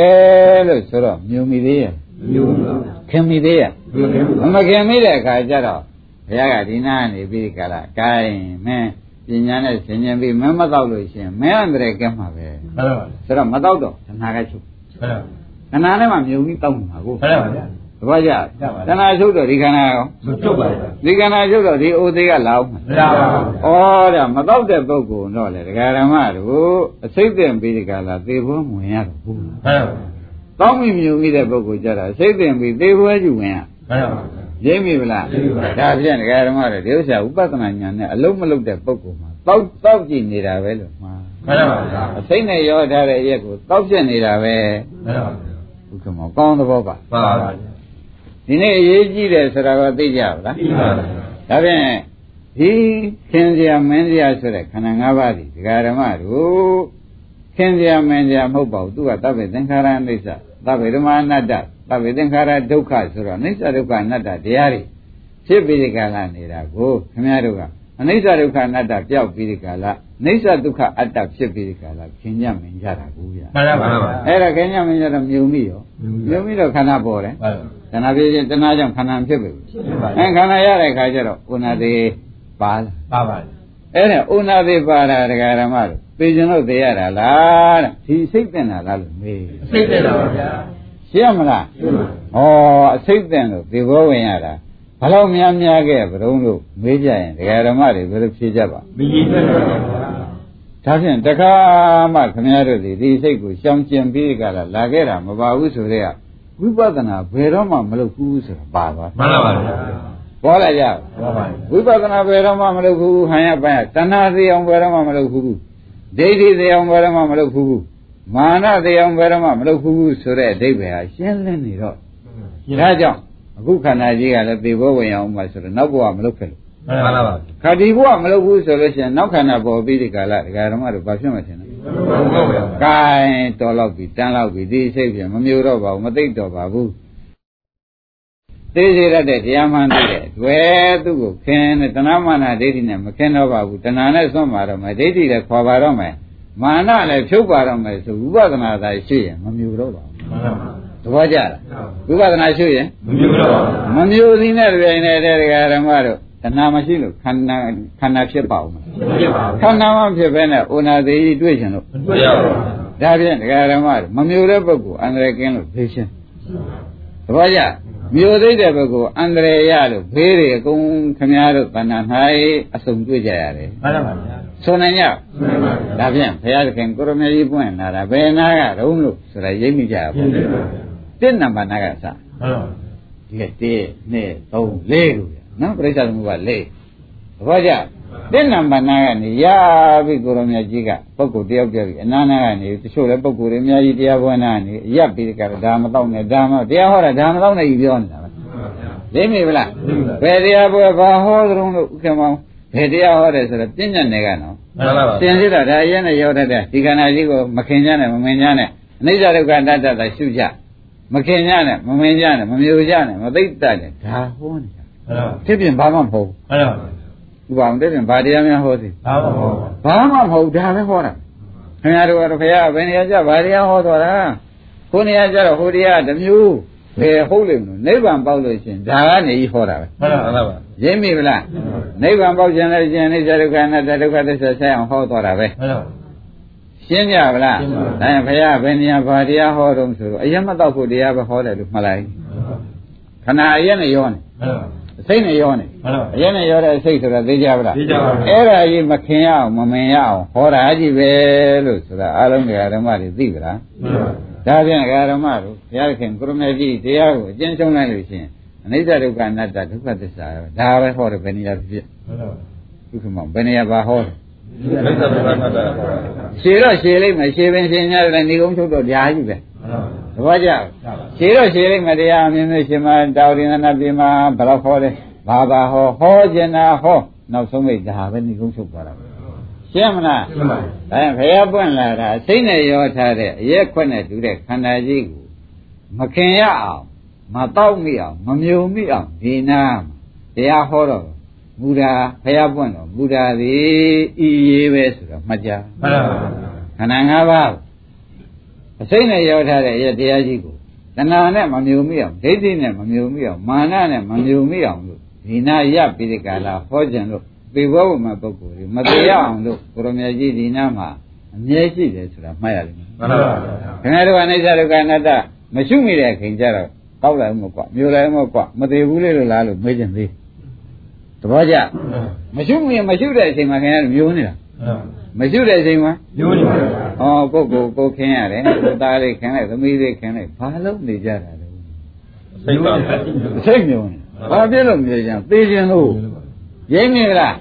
[0.68, 1.92] လို့ဆိုတော့မြုံမိသေးရဲ့
[2.32, 2.72] မျိုးပါ
[3.10, 5.82] ခင်မိသေးရဲ့မျိုးမမခင်မိတဲ့အခါကျတော့
[6.28, 8.90] ဘုရားကဒီနာနေပြီးကြလားဂိုင်းမင်း
[9.26, 14.64] ပညာနဲ့ဆင်ញင်ပြီးမင်းမတော့လို့ရှိရင်မင်းအန္တရာယ်ကဲမှာပဲမှန်ပါဆိုတော့မတော့တော့တဏှာကချုပ်
[15.72, 17.64] မှန်ပါခဏနဲ့မှမြုံပြီးတောက်မှာကိုမှန်ပါဗျာ
[18.00, 18.30] သဘောကျ
[18.86, 30.10] တဏှာချုပ်တော့ဒီခန္ဓာရောမချုပ်ပါဘူးဒီခန္ဓာချုပ်တော့ဒီအိုသေးကလာအောင်မရပါဘူးဩဒါမတော့တဲ့ပုဂ္ဂိုလ်တော့လေဒကာရမတို့အစိတ်တင်ပြီးဒီကလာသေဖို့ဝင်ရတော့ဘူးမှန်ပါဘူး
[30.60, 33.56] ကောင်းပြီမြူမိတဲ့ပုဂ္ဂိုလ်ကြတာအစိတ်တင်ပြီးသေဖို့ကျူဝင်ရ
[33.90, 41.12] မှန်ပါဘူးရင်းပြီဗလားရင်းပြီပါဒါဖြင့်ဒကာရမတို့ဒီဥစ္စာဥပဒနာညာနဲ့အလုံးမလုံးတဲ့ပုဂ္ဂိုလ်မှာတောက်တောက်ကြည့်နေတာပဲလို့မှာ
[41.46, 44.56] မှန်ပါဘူးအစိတ်နဲ့ရောထားတဲ့အရက်ကိုတောက်ပြက်နေတာပဲ
[45.04, 45.50] မှန်ပါဘူး
[45.88, 47.79] ဘုက္ကမောကောင်းသဘောပါမှန်ပါဘူး
[48.50, 51.04] ဒီနေ့အရေးကြီးတယ်ဆိုတာကသိကြပါလားပြီးပါပြီ
[51.48, 51.84] ဒါဖြင့်
[52.58, 52.70] ဒီ
[53.30, 56.80] ခင်စရာမင်းစရာဆိုတဲ့ခန္ဓာ၅ပါးဒီဒကာဓမ္မတို့
[57.56, 60.28] ခင်စရာမင်းစရာမဟုတ်ပါဘူးသူကသဗ္ဗေသင်္ခါရအိဋ္ဌ
[60.66, 61.52] သဗ္ဗေဓမ္မအနတ္တ
[61.90, 64.82] သဗ္ဗေသင်္ခါရဒုက္ခဆိုတော့အိဋ္ဌဒုက္ခအနတ္တတရားတွေ
[65.46, 67.62] ဖြစ်ပြီးဒီကလာနေတာကိုခင်ဗျားတို့က
[68.00, 69.92] အနိစ္စဒုက္ခအနတ္တပျောက်ပြီးဒီကလာ
[70.24, 75.80] အိဋ္ဌဒုက္ခအတ္တဖြစ်ပြီးဒီကလာခင်ညမင်ကြတာကိုဗျာမှန်ပါဘူးအဲ့ဒါခင်ညမင်ကြတော့မြုံမိရော
[76.28, 79.50] မြုံမိတော့ခန္ဓာပေါ်တယ်မှန်ပါဘူးတဏှာဖြစ်ခြင်းတဏှာကြောင့်ခန္ဓာဖြစ်ပြီ
[80.18, 82.00] အဲခန္ဓာရတဲ့ခါကျတော့ဥနာသေး
[82.60, 83.36] ပါလာပါပါ
[83.94, 90.50] အဲ့ဒါဥနာသေးပါတာဒကာရမတို့သိကျင်လို့သိရတာလားတဲ့ဒီစိတ်တင်တာလားလို့မေးစိတ်တက်တာပါဗျာ
[91.10, 91.64] ရှင်းမလား
[92.36, 92.38] ဩ
[92.96, 94.52] အစိတ်တင်လို့ဒီဘောဝင်ရတာ
[95.00, 100.30] ဘယ်တော့များများခဲ့ဘုံလို့မေးကြရင်ဒကာရမတွေဘယ်လိုဖြေကြပါမကြီးတက်တာပါဗျာ
[100.84, 101.52] ဒါဖြင့်တခါ
[102.14, 106.14] မှခမည်းတော်ဒီဒီစိတ်ကိုရှောင်ကျင်ပြီးကြလားလာခဲ့တာမပါဘူးဆိုတော့
[106.60, 109.74] ဝိပဿနာဘယ်တော့မှမလုပ်ဘူးဆိုတာပါသွားမှန်ပါပါဗျာ
[110.42, 110.84] ပေါ်လာကြ
[111.20, 115.52] မှန်ပါပါဝိပဿနာဘယ်တော့မှမလုပ်ဘူးဟန်ရပန်းရတဏှာသေးအောင်ဘယ်တော့မှမလုပ်ဘူး
[116.18, 117.78] ဒိဋ္ဌိသေးအောင်ဘယ်တော့မှမလုပ်ဘူး
[118.34, 121.94] မာနသေးအောင်ဘယ်တော့မှမလုပ်ဘူးဆိုတဲ့အဓိပ္ပာယ်ဟာရှင်းလင်းနေတော့
[122.80, 123.20] ဒါကြောင့်
[123.60, 132.96] အခုခန္ဓာကြီးကလည်းသေဘောဝင်အောင်မှဆိုတော့နောက်ဘဝမလုပ်ခဲ့လို့မှန်ပါပါခါဒီဘဝမလုပ်ဘူးဆိုလို့ရှိရင်နောက်ခန္ဓာပေါ်ပြီးဒီကာလဒကာဓမ္မတို့ဘာဖြစ်မှထင်လဲဟုတ်ပါဘူးကဲ
[133.60, 136.90] တော်တော့ပြီတန်းတော့ပြီဒီစိတ်ပြန်မမျိုးတော့ပါဘူးမသိတော့ပါဘူး
[138.74, 146.14] သိစေရတဲ့တရားမှန်သိတဲ့တွေ့သူ့ကိုခင်တဲ့တဏမာနဒိဋ္ဌိနဲ့မခင်တော့ပါဘူးတဏှာနဲ့စွန့်ပါတော့မယ်ဒိဋ္ဌိလည်းခွာပါတော့မယ်
[146.62, 151.50] မာနလည်းဖြုတ်ပါတော့မယ်ဆိုဝိပဿနာသာရှိရင်မမျိုးတော့ပါဘူးမှန်ပါပါ သဘောကျလား
[152.08, 157.56] ဝိပဿနာရှိရင်မမျိုးတော့ပါဘူးမမျိုးသေးတဲ့ပြိုင်နေတဲ့တရားဓမ္မတို့တဏှာမရှိလို့ခန္ဓာ
[158.00, 166.10] ခန္ဓာဖြစ်ပါဦးမယ်မဖြစ်ပါဘူးခန္ဓာမှဖြစ်ပဲနဲ့ဩနာသေးကြီးတွေ့ချင်လို့မတွေ့ရပါဘူးဒါဖြင့်တရားဓမ္မတို့မမျိုးတဲ့ပုဂ္ဂိုလ်အန္တရာယ်ကင်းလို့သိချင်း
[167.26, 167.60] သဘောကျ
[168.16, 170.82] မျိုးသိတဲ့ပုဂ္ဂိုလ်အန္တရာယ်ရလို့ဘေးတွေအကုန်
[171.18, 171.98] ခမည်းတော်တဏ္ဍာ၌
[172.74, 175.04] အစုံတွေ့ကြရတယ်မှန်ပါပါဗျာဆိုနိုင်ကြ
[175.40, 180.89] မှန်ပါပါဒါဖြင့်ဘုရားသခင်ကိုရမေကြီးပွင့်လာတာဘယ်နာကတုံးလို့ဆိုတာရိပ်မိကြပါဘူး
[181.20, 182.50] တစ်နံပါတ်နာကစမှန်ပါ
[183.28, 184.70] ဒီက1 2 3 4လို့
[185.30, 186.50] ပြနော်ပြိဿသမုပ္ပါ4သ
[187.46, 187.70] ဘောကျ
[188.32, 189.46] တစ်နံပါတ်နာကနေရ
[190.06, 198.28] ပြီကိုရမေကြီးကပုဂ္ဂိုလ်တယောက်ပြောပြီးအနာနာကနေတချို့လည်းပုဂ္ဂိုလ်တွေအများကြီးတရားပွဲနာနေရပ်ပြီးကြတော့ဒါမတော့နဲ့ဒါမတရားဟောတာဒါမတော့နဲ့ကြီးပြောနေတာပဲ
[199.14, 199.68] သိမိဗလား
[200.22, 202.34] ဘယ်တရားပွဲဘာဟောသလုံးလို့ဥက္ကမောင်
[202.74, 208.68] ဘယ်တရားဟောတယ်ဆိုတော့ပြဉ္ညာနယ်ကနော်မှန်ပါပါသင်စစ်တာဒါရဲနဲ့ရောက်တတ်တဲ့ဒီခန္ဓာကြီးကိုမခင်ကြနဲ့မမင်ကြနဲ့
[209.00, 210.42] အနိစ္စဒုက္ခအတ္တသာရှုကြ
[211.14, 217.00] မခင်ကြနဲ့မမင်ကြနဲ့မမျိုးကြနဲ့မသိတတ်နဲ့ဒါဟောနေတာမှန်ပါဖြစ်ပြင်ဘာမှမဟုတ်မှန်ပါဘူး
[217.50, 221.12] ဥပအောင်တဲ့ပြင်ဘာတရားများဟောသေးဘာမှမဟုတ်ဘာမှမဟုတ်ဒါပဲဟောတာ
[221.82, 224.12] ခင်ဗျားတို့ကတော့ခရဘယ်နေရာကျဘာတရားဟောတော်တာ
[224.92, 226.56] ကိုနေရာကျတော့ဟိုတရားတစ်မျိုး
[227.00, 231.42] ဘယ်ဟုတ်လိမ့်မလို့နိဗ္ဗာန်ပေါက်လို့ရှင်ဒါကနေကြီးဟောတာပဲမှန်ပါပါရင်းမိဗလား
[232.02, 235.99] နိဗ္ဗာန်ပေါက်ခြင်းလည်းခြင်းအိစ္ဆဒုက္ခအနတ္တဒုက္ခသစ္စာဆိုင်အောင်ဟောတော်တာပဲမှန်ပါ
[236.90, 242.02] ရှင်းကြဗလားရှင်းပါပြီဒါရင်ဘုရားဘယ်နေရာဘာတရားဟောတော့ဆိုတော့အရင်မတော့ဖို့တရားပဲဟောတယ်လို့မှတ်လိုက်
[243.24, 244.64] ခဏအရင်နဲ့ရောနေမှန်ပါ
[245.00, 251.10] အစိတ်နဲ့ရောနေမှန်ပါအရင်နဲ့ရောတဲ့အစိတ်ဆိုတာသိကြဗလားသိကြပါဘူးအဲ့ဒါကြီးမခင်ရအောင်မမင်ရအောင်ဟောတာကြီးပဲ
[251.66, 254.10] လို့ဆိုတာအားလုံးတရားဓမ္မတွေသိဗလားမှန်ပါ
[254.46, 258.28] ဒါပြန်တရားဓမ္မတို့ဘုရားခင်ကိုရမေကြီးတရားကိုအကျဉ်းချုပ်လိုက်လို့ရှိရင်
[258.64, 262.30] အနိစ္စဒုက္ခအနတ္တဒုက္ခသစ္စာပဲဒါပဲဟောတယ်ဘယ်နေရာဖြစ်မှန်ပါ
[262.90, 264.14] ဒုက္ခမောင်ဘယ်နေရာပါဟောတယ်
[264.68, 265.64] လက်သက်သက်မှတ်တာ
[266.42, 269.80] ရှည်တော့ရှည်လိုက်မယ်ရှည်ပင်ရှည်များတယ်နေကုန်းချုပ်တော့ဓာကြီးပဲမှန်ပါ
[270.14, 270.48] သဘောကျ
[271.18, 274.94] ရှည်တော့ရှည်လိုက်မယ်တရားအမြင်မျိုးရှင်မတောင်းရင်နာပြေမှာဘယ်တော့ဟောတယ်
[275.28, 276.98] ဘာဘာဟောဟောကျင်တာဟော
[277.32, 279.04] နောက်ဆုံးမိတ်ဒါပဲနေကုန်းချုပ်သွားတာပဲ
[279.72, 280.58] ရှင်းမလားမှန်ပါ
[280.92, 285.24] အဲဘုရားပွင့်လာတာစိတ်နဲ့ရောထားတဲ့အရက်ခွက်နဲ့တူတဲ့ခန္ဓာကြီးကို
[285.98, 286.84] မခင်ရအောင်
[287.34, 289.94] မတော့မိအောင်မမြုံမိအောင်ဒီနာမှာ
[290.36, 291.04] တရားဟောတော့
[291.60, 295.50] ဘုရားဘုရားပွင့်တော့ဘုရားသည်ဤရေးပဲဆိုတော့မှတ်ကြ
[295.80, 296.14] မှန်ပါ
[296.78, 297.52] ခန္ဓာ၅ပါး
[298.82, 300.54] အစိမ့်နဲ့ရောက်ထားတဲ့ရဲ့တရားကြီးကို
[300.96, 307.22] တဏှာနဲ့မမြုံမိအောင်ဒိဋ္ဌိနဲ့မမြုံမိအောင်မာနနဲ့မမြုံမိအောင်လို့ဒီနာရပိရိကာလာဟောကြံလို့
[307.54, 310.88] ပေဘောဝမပုဂ္ဂိုလ်တွေမတရားအောင်လို့ကိုရမကြီးဒီနာမှာ
[311.34, 313.32] အမြဲရှိတယ်ဆိုတာမှတ်ရလိမ့်မယ်မှန်ပါ
[313.82, 315.08] ခင်ဗျားတို့ကအနိစ္စဒုက္ခအနတ္တ
[315.54, 316.68] မရှိမိတဲ့ခင်ကြတော့
[317.02, 320.10] တောက်လိုက်မကွာမျိုးလိုက်မကွာမသေးဘူးလေလို့လားလို့မေးခြင်းသေး
[321.20, 321.54] သဘောကျ
[322.36, 324.34] မရှိမရင်မရှိတဲ့အချိန်မှာခင်ဗျားမျိုးနေတာ
[325.18, 326.68] မရှိတဲ့အချိန်မှာမျိုးနေပါဗျာ
[327.00, 331.46] ဟောကိုကိုကိုခင်းရတယ်ကိုသားလေးခင်းလိုက်သမီးလေးခင်းလိုက်ဘာလို့နေကြတာလဲ
[332.44, 332.94] စိတ်ပါဗျာ
[333.44, 333.98] စိတ်မျိုးနေ
[334.30, 335.90] ဘာဖြစ်လို့မျိုးကြံသေခြင်းလို့
[336.74, 337.34] ရိမ့်နေလား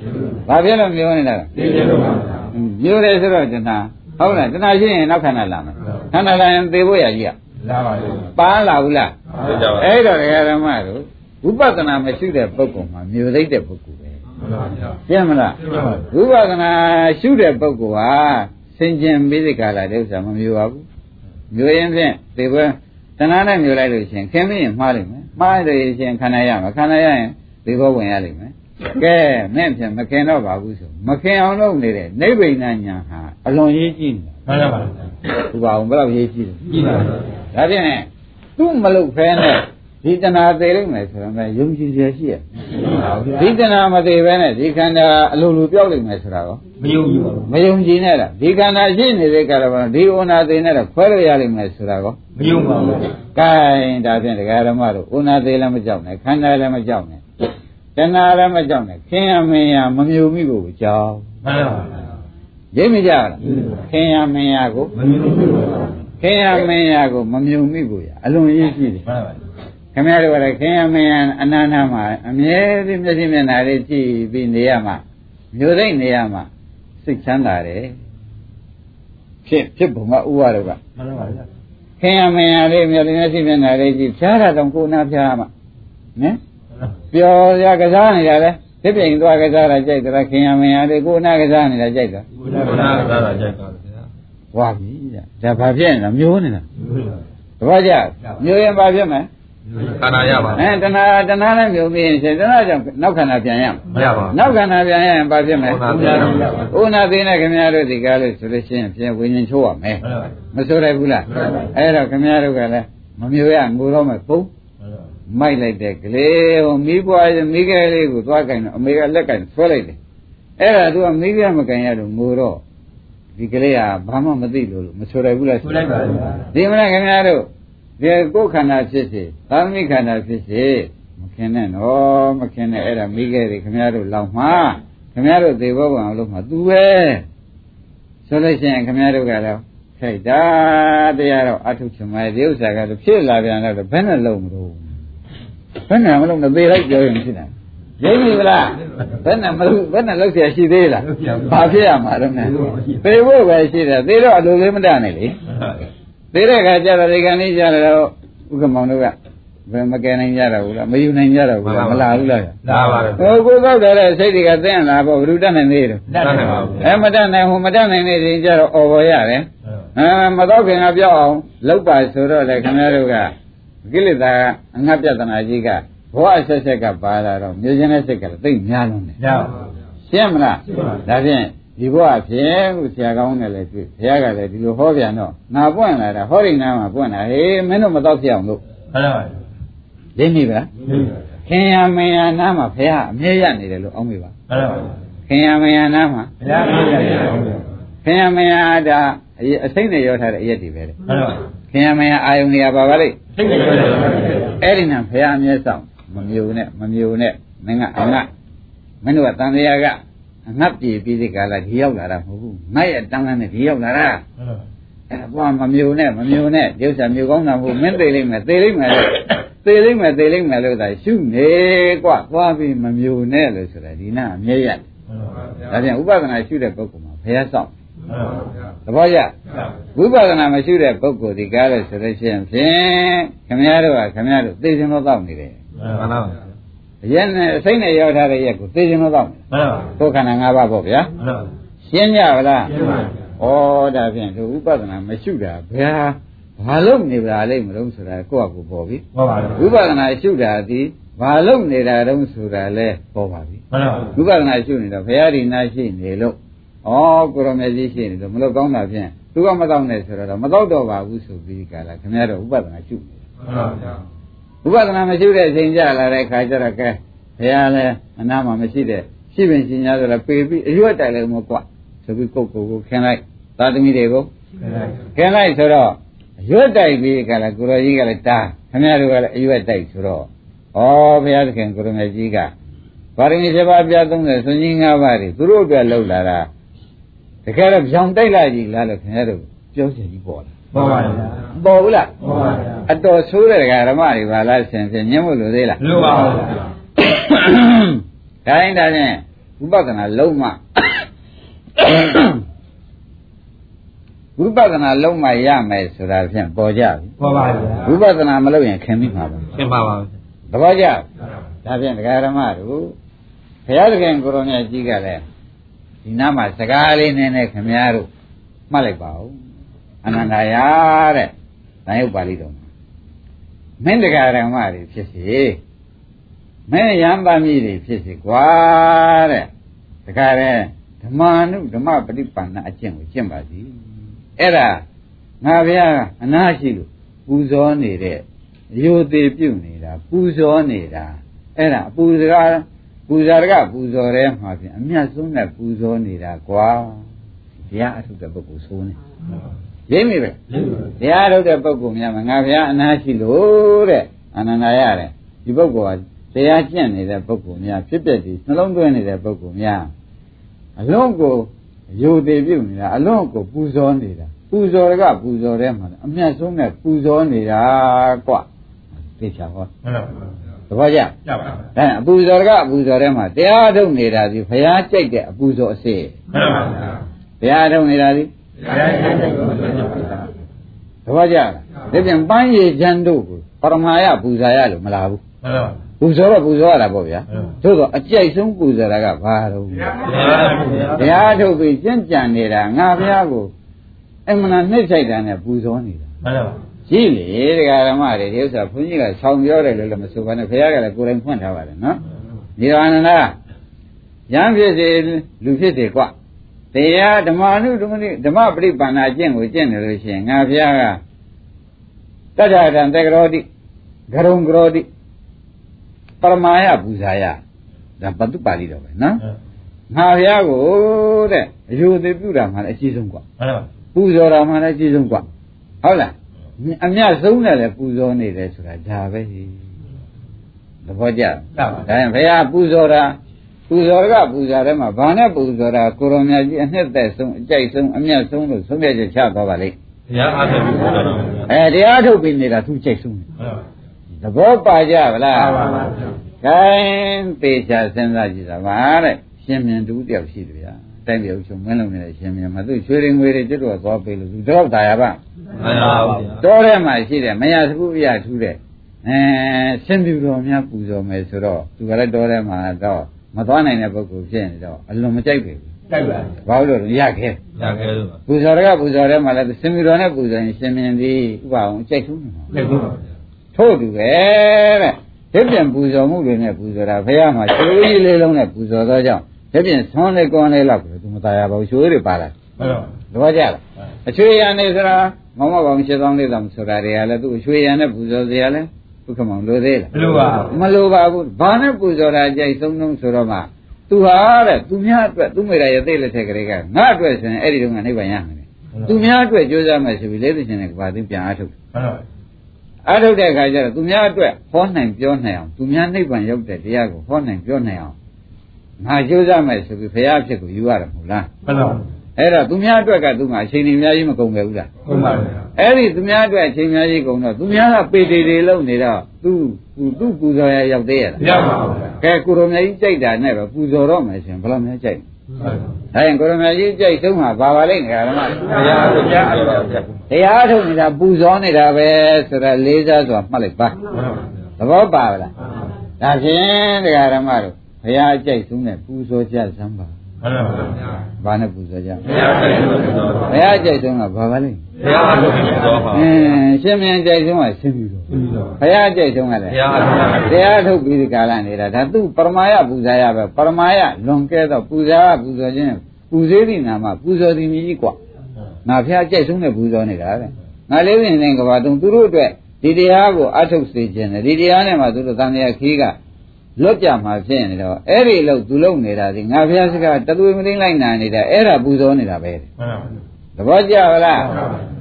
[0.48, 2.38] ဘာဖြစ်လို့မျိုးနေတာလဲသိကြလို့ပါဗျာ
[2.84, 3.78] မျိုးတယ်ဆိုတော့တဏှာ
[4.20, 5.76] ဟုတ်လားတဏှာရှိရင်နောက်ခန္ဓာလာမယ်
[6.14, 7.36] ခန္ဓာလာရင်သေဖို့ရကြီးอ่ะ
[7.70, 8.08] လာပါလေ
[8.40, 9.12] ပါလာဘူးလား
[9.48, 11.02] သိကြပါအဲ့တော့ဒကာဓမ္မတို့
[11.44, 14.10] ဝိပဿနာမရှိတဲ့ပုဂ္ဂိုလ်မှာမျိုးသိတဲ့ပုဂ္ဂိုလ်ပဲ
[14.40, 16.72] မှန်ပါဗျာပြမလားသိပါပါဝိပဿနာ
[17.20, 18.12] ရှုတဲ့ပုဂ္ဂိုလ်ဟာ
[18.78, 20.86] စင်ကြင်ပြီးဒီကလာတဲ့ဥစ္စာမမျိုးပါဘူး
[21.56, 22.72] မျိုးရင်ဖြင့်ဒီဘက်
[23.18, 27.30] တဏှာနဲ့မျိုးလိုက်လို့ရှိရင်ခင်းမရင်မှားလိမ့်မယ်မှားလို့ရှိရင်ခန္ဓာရမှာခန္ဓာရရင်
[27.66, 28.52] ဒီဘောဝင်ရလိမ့်မယ်
[29.04, 29.16] ကဲ
[29.56, 34.80] မဲ့ဖြင့်မခင်တော့ပါဘူးဆိုမခင်အောင်လုပ်နေတဲ့နိဗ္ဗိဏညာဟာအလွန်ရေးကြည့်နေမှန်ပါပါ
[35.52, 37.16] သူပါအောင်ဘယ်တော့ရေးကြည့်တယ်ကြည့်ပါဗျာ
[37.56, 38.02] ဒါဖြင့်
[38.58, 39.58] သူ့မလုပ်ဖဲနဲ့
[40.04, 42.34] ဒီတဏှာသေးလိမ့်မယ်ဆိုတော့လည်းယုံကြည်ရရှိရ
[43.42, 52.98] ဒီတဏှာမသေးဘဲနဲ့ဒီခန္ဓာအလိုလိုပြောက်လိမ့်မယ်ဆိုတာကောမယုံကြည်ပါဘူးမယုံကြည်နဲ့လားဒီခန္ဓာရှိနေတဲ့ကာလမှာဒီဥနာသေးနဲ့တော့ခွဲလို့ရလိမ့်မယ်ဆိုတာကောမယုံပါဘူး
[53.38, 53.52] ကဲ
[54.06, 57.20] ဒါဖြင့်တရားဓမ္မတို့ဥနာသေးလည်းမကြောက်နဲ့ခန္ဓာလည်းမကြောက်နဲ့
[57.98, 61.14] တဏှာလည်းမကြောက်နဲ့ခင်ရမင်းရမမြုံမိကိုကြောက်
[61.46, 62.00] မှန်ပါပါ
[62.78, 63.28] ရိပ်မကြလား
[63.92, 69.49] ခင်ရမင်းရကိုမယုံကြည်ပါဘူးခင်ရမင်းရကိုမမြုံမိကိုရအလွန်ရေးကြည့်တယ်မှန်ပါပါ
[70.00, 74.96] ခင်ဗျားတို့ကလည်းခင်ရမင်းရအနန္တမှာအမြဲတမ်းမျက်စိမျက်နှာလေးကြည့်ပြီးနေရမှာ
[75.58, 76.44] မျိုးသိမ့်နေရမှာ
[77.04, 77.84] စိတ်ချမ်းသာတယ်
[79.48, 81.44] ဖြစ်ဖြစ်ပုံကဥပါတော့ကမှန်ပါဗျာ
[82.02, 85.48] ခင်ရမင်းရလေးမျက်စိမျက်စိမျက်နှာလေးကြည့်ဖြားတာတော့ကိုယ်နာဖြားမှာ
[86.22, 86.36] နော်
[87.14, 94.04] ပျော်ရကစားနေတာလေဖြစ်ပြိန်သွားကစားတာကြိုက်တယ်ခင်ရမင်းရလေးကိုယ်နာကစားနေတာကြိုက်တာဘုရားကသာသာကြိုက်ပါဗျာ
[94.58, 94.92] ဝါပြီ
[95.44, 96.62] ဒါဘာဖြစ်နေတာမျိုးနေတာ
[97.60, 97.92] တပည့်ကြ
[98.44, 99.22] မျိုးရင်ဘာဖြစ်မလဲ
[100.02, 106.50] ခန္ဓာရပါအဲတဏှာတဏှာနဲ့မျိုးပြီးရင်ရှင်တဏှာကြောင့်နောက်ခန္ဓာပြန်ရမယ်မရပါဘူးနောက်ခန္ဓာပြန်ရရင်ဘာဖြစ်မလဲဥနာပြန်ရမယ်
[106.82, 111.24] ဥနာသိနေခင်ဗျားတို့ဒီကားလို့ဆိုလို့ရှိရင်ပြန်ဝิญဉ်ချိုးရမယ်မှန်ပါပါမဆိုရဘူးလား
[111.78, 112.86] အဲ့တော့ခင်ဗျားတို့ကလည်း
[113.20, 114.40] မမျိုးရငိုတော့မယ်ပုံ
[115.40, 119.98] မိုက်လိုက်တဲ့ကလေးဟိုမိဘွားမိခဲလေးကိုသွားကင်တော့အမေကလက်ကင်ဆွဲလိုက်တယ်
[120.62, 122.58] အဲ့ဒါသူကမိခဲမကင်ရတော့ငိုတော့
[123.38, 127.42] ဒီကလေးကဘာမှမသိလို့လို့မဆိုရဘူးလားဆိုလိုက်ပါဗျာဒီမလားခင်ဗျားတို့
[128.01, 130.65] ဒီကိုယ်ခန္ဓာဖြစ်စေသာမိခန္ဓာဖြစ်စေ
[131.21, 134.53] မခင်နဲ့နော်မခင်နဲ့အဲ့ဒါမိခဲ့တယ်ခင်ဗျားတို့လောက်မှာ
[135.13, 136.87] ခင်ဗျားတို့သေဘောကံအောင်လို့မှာသူပဲ
[138.29, 139.59] ဆိုလို့ရှိရင်ခင်ဗျားတို့ကတော့
[140.01, 140.43] ခိုက်တာ
[141.19, 144.73] တရားတော့အထုချင်မယ်ဒီဥစ္စာကတော့ဖြစ်လာပြန်တော့ဘယ်နဲ့လုံးမလို့
[145.89, 147.49] ဘယ်နဲ့မလုံးနဲ့သေလိုက်ပြောရင်ဖြစ်တယ်
[148.05, 148.69] ရိပ်ပြီလား
[149.25, 151.03] ဘယ်နဲ့မလို့ဘယ်နဲ့လောက်เสียရှိသေးလား
[151.53, 152.49] ဘာဖြစ်ရမှာတော့နဲ့
[153.05, 155.27] သေဖို့ပဲရှိတယ်သေတော့အလိုလေးမတတ်နဲ့လေ
[156.34, 158.08] သေးတဲ့ခါကျတော့ဒီကနေ့ကျတော့
[158.52, 159.06] ဥက္ကမောင်တို့က
[159.72, 169.42] ဘယ်မကယ်နိုင်ကြတော့ဘူးလားမယူနိုင်ကြတော့ဘူးလားမလာဘူးလားလာပါဗျာဟိုကိုကောက်တယ်စိတ်တွေကသိလာပေါ့ဘယ်သူတတ်နိုင်သေးတယ်တတ်တယ်ပါဘူးအဲမတတ်နိုင်ဟိုမတတ်နိုင်နေရင်ကျတော့អော်ပေါ်ရတယ်
[169.98, 171.36] အဲမတော့ခင်ကပြောက်အောင်
[171.68, 173.16] လောက်ပါဆိုတော့လေခင်ဗျားတို့က
[173.92, 174.32] ကိလေသာ
[174.78, 175.70] အငတ်ပြဒနာကြီးက
[176.16, 179.46] ဘောအဆက်ဆက်ကပါလာတော့မြေချင်းတဲ့စိတ်ကသိပ်များလုံးတယ်ရပါ
[180.10, 180.58] ရှင်းမလား
[181.10, 181.46] ဒါဖြင့်
[181.80, 188.60] ဒီဘဝဖြင့်ခုဆရာကောင်းနဲ့လည်းတွေ့ဘုရားကလည်းဒီလိုဟောပြန်တော့ငါပွင့်လာတာဟောရိနာမှာပွင့်လာဟေးမင်းတို့မတော့ဖြစ်အောင်လို့
[188.94, 189.24] မှန်ပါပါ
[190.18, 190.66] သိမိပါလား
[191.48, 194.78] ခင်ရမင်ရနာမှာဘုရားအမြဲရနေတယ်လို့အောင်းမိပါမှန်ပါပါ
[195.28, 197.58] ခင်ရမင်ရနာမှာဘုရားပြည့်ရတယ်ဟုတ်ကဲ့
[198.04, 198.56] ခင်ရမင်ရ
[198.88, 199.00] ဒါ
[199.40, 201.36] အရေးအစိမ့်နဲ့ရောထားတဲ့အရက်တွေပဲလေမှန်ပါပါ
[201.72, 203.90] ခင်ရမင်ရအာယုန်တွေကပါပါလိမ့်သိတယ်ပြောတယ်
[204.64, 205.82] အဲ့ဒီနဲ့ဘုရားအမြဲဆောင်
[206.16, 207.34] မမျိုးနဲ့မမျိုးနဲ့
[207.66, 208.28] မင်းကအငတ်
[209.04, 209.88] မင်းတို့ကတန်တရားက
[210.48, 214.08] အငတ်ပြေပြီးဒီကလာဒီရောက်လာတာမဟုတ်ဘူး။ငတ်ရတန်းကန်းနဲ့ဒီရောက်လာတာ။
[215.10, 219.10] အဲ့ဒါမမျိုးနဲ့မမျိုးနဲ့ရုပ်ဆံမျိုးကောင်းတာမဟုတ်မင်းသေးလိမ့်မယ်သေလိမ့်မယ်လို့
[219.66, 221.50] သေလိမ့်မယ်သေလိမ့်မယ်လို့သာရှုနေ
[222.04, 224.80] ကွသွားပြီးမမျိုးနဲ့လို့ဆိုတာဒီနာအမြဲရတယ်။
[225.72, 227.70] ဒါပြန်ဥပဒနာရှုတဲ့ပုဂ္ဂိုလ်မှာဘုရားဆောင်
[228.86, 229.18] သဘောရ
[229.98, 233.18] ဝိပဿနာမရှိတဲ့ပုဂ္ဂိုလ်ဒီကားလို့ဆိုလို့ရှိရင်ဖြင့်
[233.48, 236.49] ခမည်းတော်ကခမည်းတော်သိစင်တော့တောက်နေတယ်မှန်ပါပါ
[237.14, 241.44] ရက်နဲ့အစိမ့်နဲ့ရောက်ထားတဲ့ရက်ကိုသိခြင်းတော့တောက်နေမှန်ပါပါကိုယ်ခန္ဓာ၅ပါးပေါ့ဗျာမှန်ပါပါ
[241.88, 246.08] ရှင်းကြပါလားရှင်းပါပြီဩဒါဖြင့်သူဥပဒနာမရှိတာဘယ်ဟာ
[246.66, 250.82] ဘာလို့နေပါလိမ့်မလို့ဆိုတာကိုယ့်အကူပေါ်ပြီဟုတ်ပါပြီဝိပဿနာရှုတာဒီ
[251.22, 256.36] ဘာလို့နေတာတုံးဆိုတာလဲပေါ်ပါပြီမှန်ပါပါဝိပဿနာရှုနေတော့ဘုရားဒီနာရှိနေလို့
[256.88, 256.92] ဩ
[257.34, 263.94] ကိုရမေကြီးရှိနေလို့မလို့ကောင်းတာဖြင့်သူကမတော့နဲ့ဆိုတော့မတော့တော့ပါဘူးဆိုပြီးကြလားခင်ဗျားတို့ဥပဒနာရှုနေမှန်ပါဗျာ
[264.66, 266.90] ဥပဒနာမရှိတဲ့အချိန်ကြလာတဲ့ခါကျတော့ကဲ
[267.38, 269.02] ဘုရားလည်းအနာမှာမရှိတဲ့
[269.34, 271.56] ရှိပင်ရှင်များဆိုတော့ပေပြီးအရွတ်တိုင်လည်းမကွ
[272.04, 273.20] ဆိုပြီးကိုယ့်ကိုယ်ကိုခင်းလိုက်
[273.58, 274.24] သာသမီတွေကို
[275.16, 275.92] ခင်းလိုက်ဆိုတော့
[276.50, 280.26] ရွတ်တိုက်ပြီးကလည်းကိုရောကြီးကလည်းတားခင်ဗျားတို့ကလည်းအရွက်တိုက်ဆိုတော့ဩ
[281.24, 282.38] ဘုရားသခင်ကိုရမေကြီးက
[283.18, 286.40] ပါရမီ7ပါးပြ30ဆွန်ကြီး5ပါးတွေသူတို့အတွက်လှုပ်လာတာ
[287.44, 289.42] တကယ်တော့ကြောင်တိုက်လာကြီးလားလို့ခင်ဗျားတို့
[289.74, 291.12] ပြောချင်ကြီးပေါ်လာ ပေါ်ပါဗျာ
[291.66, 296.26] ပေါ်ဘူးလားပေါ်ပါဗျာအတော်ဆိုးတဲ့ဓမ္မတွေပါလားဆင်ဖြင့်ညှင်းမလို့သေးလားလို့ပါဗျာ
[298.48, 299.16] ဒါရင်ဒါဖြင့်
[299.60, 300.44] ဝိပဿနာလုံးမ
[304.40, 307.56] ဝိပဿနာလုံးမရမယ်ဆိုတာဖြင့်ပေါ်ကြပြီပေါ်ပါဗျာ
[307.88, 310.10] ဝိပဿနာမလုပ်ရင်ခင်မိမှာပါသင်ပါပါဗျာ
[310.52, 310.86] သဘောကျ
[311.66, 312.86] ဒါဖြင့်ဒကာရမတို့
[313.66, 315.24] ဘုရားသခင်ကိုရောမြတ်ကြီးကလည်း
[316.04, 318.08] ဒီနားမှာစကားလေးနည်းနည်းခင်များတို့
[318.72, 319.30] မှတ်လိုက်ပါဦး
[320.06, 320.68] အနန္တရာ
[321.18, 321.28] တဲ့။
[321.86, 322.66] ဒါရုပ်ပါဠိတော်မှာ
[323.86, 325.24] မင်းဒကာရမတွေဖြစ်စီ
[326.72, 328.48] မင်းရံပါမည်တွေဖြစ်စီကွာ
[329.32, 329.46] တဲ့။
[330.06, 330.52] ဒကာရဲ
[331.02, 333.60] ဓမ္မာနုဓမ္မပฏิပန္နအကျင့်ကိုကျင့်ပါစီ။
[334.40, 334.68] အဲ့ဒါ
[335.46, 335.88] ငါဗျာ
[336.24, 336.90] အနာရှိလို့
[337.26, 338.20] ပူဇော်နေတဲ့
[338.84, 341.06] ရိုသေးပြုတ်နေတာပူဇော်နေတာ
[341.58, 342.48] အဲ့ဒါအပူစကား
[343.08, 346.70] ပူဇာရကပူဇော်ရဲမှာဖြင့်အမြတ်ဆုံးတဲ့ပူဇော်နေတာကွာ
[347.68, 348.94] ဘုရားအထုတဲ့ပုဂ္ဂိုလ်ဆိုးနေ
[349.92, 350.30] ရိပ်မိပဲ
[351.00, 354.04] ဘုရားအထုတဲ့ပုဂ္ဂိုလ်များမှာငါဘုရားအနာရှိလို့တဲ့
[354.38, 355.12] အနန္တရတယ်
[355.44, 355.98] ဒီပုဂ္ဂိုလ်
[356.34, 359.84] ကတရားကျင့်နေတဲ့ပုဂ္ဂိုလ်များဖြစ်ပျက်ဒီနှလုံးသွင်းနေတဲ့ပုဂ္ဂိုလ်များ
[360.80, 361.36] အလုံးကို
[362.02, 367.62] ရိုသေးပြုတ်နေတာအလုံးကိုပူဇော်နေတာပူဇော်ကပူဇော်တဲ့မှာအမြတ်ဆုံးတဲ့ပူဇော်နေတာ
[368.28, 368.40] ကွာ
[369.20, 369.66] သိချာဟော
[370.68, 376.02] ဟုတ်ပါဗျာသဘောကျကြပါဗျာအဲအပူဇော်ကအပူဇော်ထဲမှာတရားထုတ်နေတာဒီဘုရားကြိုက်တဲ့အပူဇော်အစစ်
[376.34, 376.90] ဟုတ်ပါဗျာ
[377.40, 378.24] ဘုရားထုတ်နေတာဒီ
[378.66, 380.20] တရားကျင့်တဲ့ကိုဆိုကြပါဗျာ
[381.06, 390.40] သဘောကျလားဒါပြန်ပန်းရည်ချမ်းတို့ကိုပရမယပူဇာရလို့မလာဘူးဟုတ်ပါပူဇော်တော့ပူဇော်ရတာပေါ့ဗျာဟုတ်သို့တော့အကြိုက်ဆုံးပူဇော်တာကဘာတော့ဗျာဗျာ
[391.00, 393.46] တရားထုတ်ပြီးကျင့်ကြံနေတာငါဘုရားကို
[394.30, 396.54] အမှန်နှိမ့်ဆိုင်တာနဲ့ပူဇော်နေတာဟုတ်ပါ
[396.90, 397.26] ရှိလေ
[397.60, 401.98] တရားဓမ္မတွေဒီဥစ္စာဘုန်းကြီးကဆောင်းပြောတယ်လို့လည်းမဆိုပါနဲ့ဘုရားကလည်းကိုယ်တိုင်ဖွင့်ထားပါတယ်နော်
[402.60, 403.10] ဒီအာနန္ဒ
[404.34, 404.88] ရံဖြစ်စေ
[405.44, 406.02] လူဖြစ်စေကွ
[406.74, 410.82] တရားဓမ္မနုဓမ္မနိဓမ္မပရိပန္နာကျင့်ကိုကျင့်တယ်လို့ရှိရင်ငါဘုရားက
[412.38, 413.40] တတ္ထတံတေကရောတိ
[414.14, 414.82] ဂရုံကရောတိ
[416.22, 417.24] ပရမာယပူဇာယ
[418.02, 419.16] ဒါပတုပါဠိတော်ပဲနော်
[419.96, 420.62] ငါဘုရားကို
[421.32, 423.64] တဲ့အယူသေးပြုတာမှလည်းအရှိဆုံးကွဟုတ်ပါ
[423.94, 425.18] ပူဇော်တာမှလည်းအရှိဆုံးကွ
[425.84, 426.14] ဟုတ်လား
[426.86, 429.22] အမြတ်ဆုံးတယ်လေပူဇော်နေတယ်ဆိုတာဒါပဲ
[430.86, 431.24] သဘောကျ
[431.56, 433.04] ကြပါဒါရင်ဘုရားပူဇော်တာ
[433.70, 439.76] ပူဇော်ကပူဇော်တယ်မှာဘာနဲ့ပူဇော်တာကိုရောင်မြတ်ကြီးအနှစ်သက်ဆုံးအကြိုက်ဆုံးအမြတ်ဆုံးလို့ဆုံးဖြတ်ချက်ချသွားပါလိမ့်
[440.10, 441.14] တရားအားထုတ်ပြီးတော့ဟုတ်ပါ
[441.52, 443.52] အဲတရားထုတ်ပြီးနေတာသူကြိုက်ဆုံးတယ်ပါ
[444.22, 445.84] သဘောပါကြဗလားပါပါ
[446.44, 450.74] ခိုင်းသေချာစဉ်းစားကြည့်တာပါတဲ့ရှင်မြင်တူတယောက်ရှိတယ်ဗျာ
[451.08, 455.10] တိုင်းပြည်အုပ်ချုပ်မင်းလုံးနေတဲ့ရှင်မြင်မှာသူရွှေရင်ငွေတွေကျွတ်တော့သွားပေးလို့သူတော့တာရပါ
[455.64, 458.56] မှန်ပါဗျာတောထဲမှာရှိတယ်မရသခုပြထူးတဲ့
[459.08, 459.18] အဲ
[459.86, 463.04] ရှင်ပြူတော်များပူဇော်မယ်ဆိုတော့သူကလည်းတောထဲမှာတော့
[463.37, 465.59] မသွားနိုင်တဲ့ပုဂ္ဂိုလ်ဖြစ်နေတော့အလွန်မကြိုက်ဘူး
[465.91, 466.19] တိုက်ပါ
[466.49, 467.33] ဘာလို့လဲရခဲ့
[467.63, 472.79] ရခဲ့လို့ ပူဇော်ရကပူဇော်ထဲမှာလည်းရှင်ပြူတော်နဲ့ပူဇော်ရင်ရှင်မြင်သည်ဥပအောင်ကြိုက်ဆုံးနေမှာ လက်ကို
[473.57, 474.11] ထို့တူပဲ
[474.83, 474.93] တဲ့
[475.33, 479.23] ဒီပြန်ပူဇော်မှုတွေနဲ့ပူဇော်တာဘုရားမှာချိုးကြီးလေးလုံးနဲ့ပူဇော်သောကြောင့်
[479.53, 482.29] ဒီပြန်ဆွမ်းလေးကွန်လေးလောက်ကိုသူမตายရပါဘူးချိုးတွေပါလာ
[482.59, 482.79] ဟုတ်ပါ
[483.13, 483.53] သဘောကျလား
[484.09, 484.97] အချွေရံနေဆိုတာ
[485.39, 488.63] မောင်မကောင်ရှင်းဆောင်လေးတောင်ဆိုတာတွေကလည်းသူ့အချွေရံနဲ့ပူဇော်စရာလဲ
[489.10, 490.28] ဒုက္ခမောင်လိုသေးလားဘလို့ပါ
[490.60, 493.38] မလိုပါဘူးဘာနဲ့ပူဇော်တာကြိုက်ဆုံးဆုံးဆိုတော့မှ
[493.90, 498.46] သူဟာတဲ့သူများအတွက်သူမိရရဲ့သိလက်ထက်ကလေးကငါအတွက်ဆိုရင်အဲ့ဒီတော့ကနိဗ္ဗာန်ရမယ်
[498.88, 501.84] သူများအတွက်ကြိုးစားမယ်ဆိုပြီးလေးသိရှင်တဲ့ကဘာသိပြန်အားထုတ်ဟုတ်ပါ
[502.88, 507.96] အားထုတ်တဲ့အခါကျတော့သူများအတွက်ဟောနိုင်ပြောနိုင်အောင်သူများနိဗ္ဗာန်ရောက်တဲ့တရားကိုဟောနိုင်ပြောနိုင်အောင်
[508.86, 511.70] ငါကြိုးစားမယ်ဆိုပြီးဘုရားအဖြစ်ကိုယူရတယ်မဟုတ်လားဟုတ်ပါ
[512.20, 515.12] အဲ့တော့သူများအတွက်ကသူကအချိန်ကြီးအများကြီးမကုန်ခဲ့ဘူးလားဟုတ်ပါ
[515.60, 519.32] အဲ့ဒီသူများအတွက်အချိန်အများကြီးကုန်တော့သူများကပေတေတွေလုံနေတော့သူ
[519.78, 525.00] သူသူပူဇော်ရရောက်သေးရလားရပါဘူးကဲကိုရိုမြကြီးကြိုက်တာနဲ့ပဲပူဇော်တော့မယ်ရှင်ဘယ်လိုများကြိုက်
[525.42, 525.58] ဟုတ်
[525.94, 529.68] ဒါရင်ကိုရိုမြကြီးကြိုက်ဆုံးမှာဘာပါလိမ့်ငါဓမ္မတရားတရားအဲ့ဒါဟုတ်
[530.12, 531.90] တရားထုတ်နေတာပူဇော်နေတာပဲ
[532.30, 533.68] ဆိုတော့လေးစားစွာမှတ်လိုက်ပါ
[534.58, 535.34] သဘောပါဗလား
[536.02, 539.88] ဒါဖြင့်တရားဓမ္မတို့ဘုရားကြိုက်ဆုံးနဲ့ပူဇော်ကြစမ်းပါ
[540.23, 548.05] ဟုတ်ပါဘူး ဘာနဲ့ပူဇော်ကြ တရားဆိုင်လို့ဆိုတော့ ဘုရားကြိုက်ဆုံးကဘာပါလိမ့် တရားအားထုတ်ပြီးတော့ပါ အင်းရှင်မြန်ကြိုက်ဆုံးကရှင်ပြီတော့
[548.61, 555.77] ဘုရားကြိုက်ဆုံးကလည်း တရားအားထုတ် တရားထုတ်ပြီးဒီကာလနေတာဒါသူပရမယပူဇာရပဲပရမယလွန်ကဲတော့ပူဇာပူဇော်ခြင်း
[556.11, 557.95] ပူဇေးသည့်နာမပူဇော်သည်မြည်ကြီးกว่า
[558.69, 560.31] ငါဖျားကြိုက်ဆုံးနဲ့ပူဇော်နေတာတဲ့
[560.71, 562.31] ငါလေးရင်နဲ့ကဘာတုံသူတို့အတွက်
[562.63, 565.83] ဒီတရားကိုအထုတ်စေခြင်းတယ်ဒီတရားနဲ့မှသူတို့တန်တရားခီးက
[566.62, 572.70] လွတ်ကြမှာဖြစ်နေတော့အဲ့ဒီလို့သူလုံနေတာဒီငါဖျားစကားတသွေးမသိလိုက်နာနေတာအဲ့ဒါပူဇော်နေတာပဲဟုတ်ပါ
[573.38, 574.24] သသဘောကျပါလား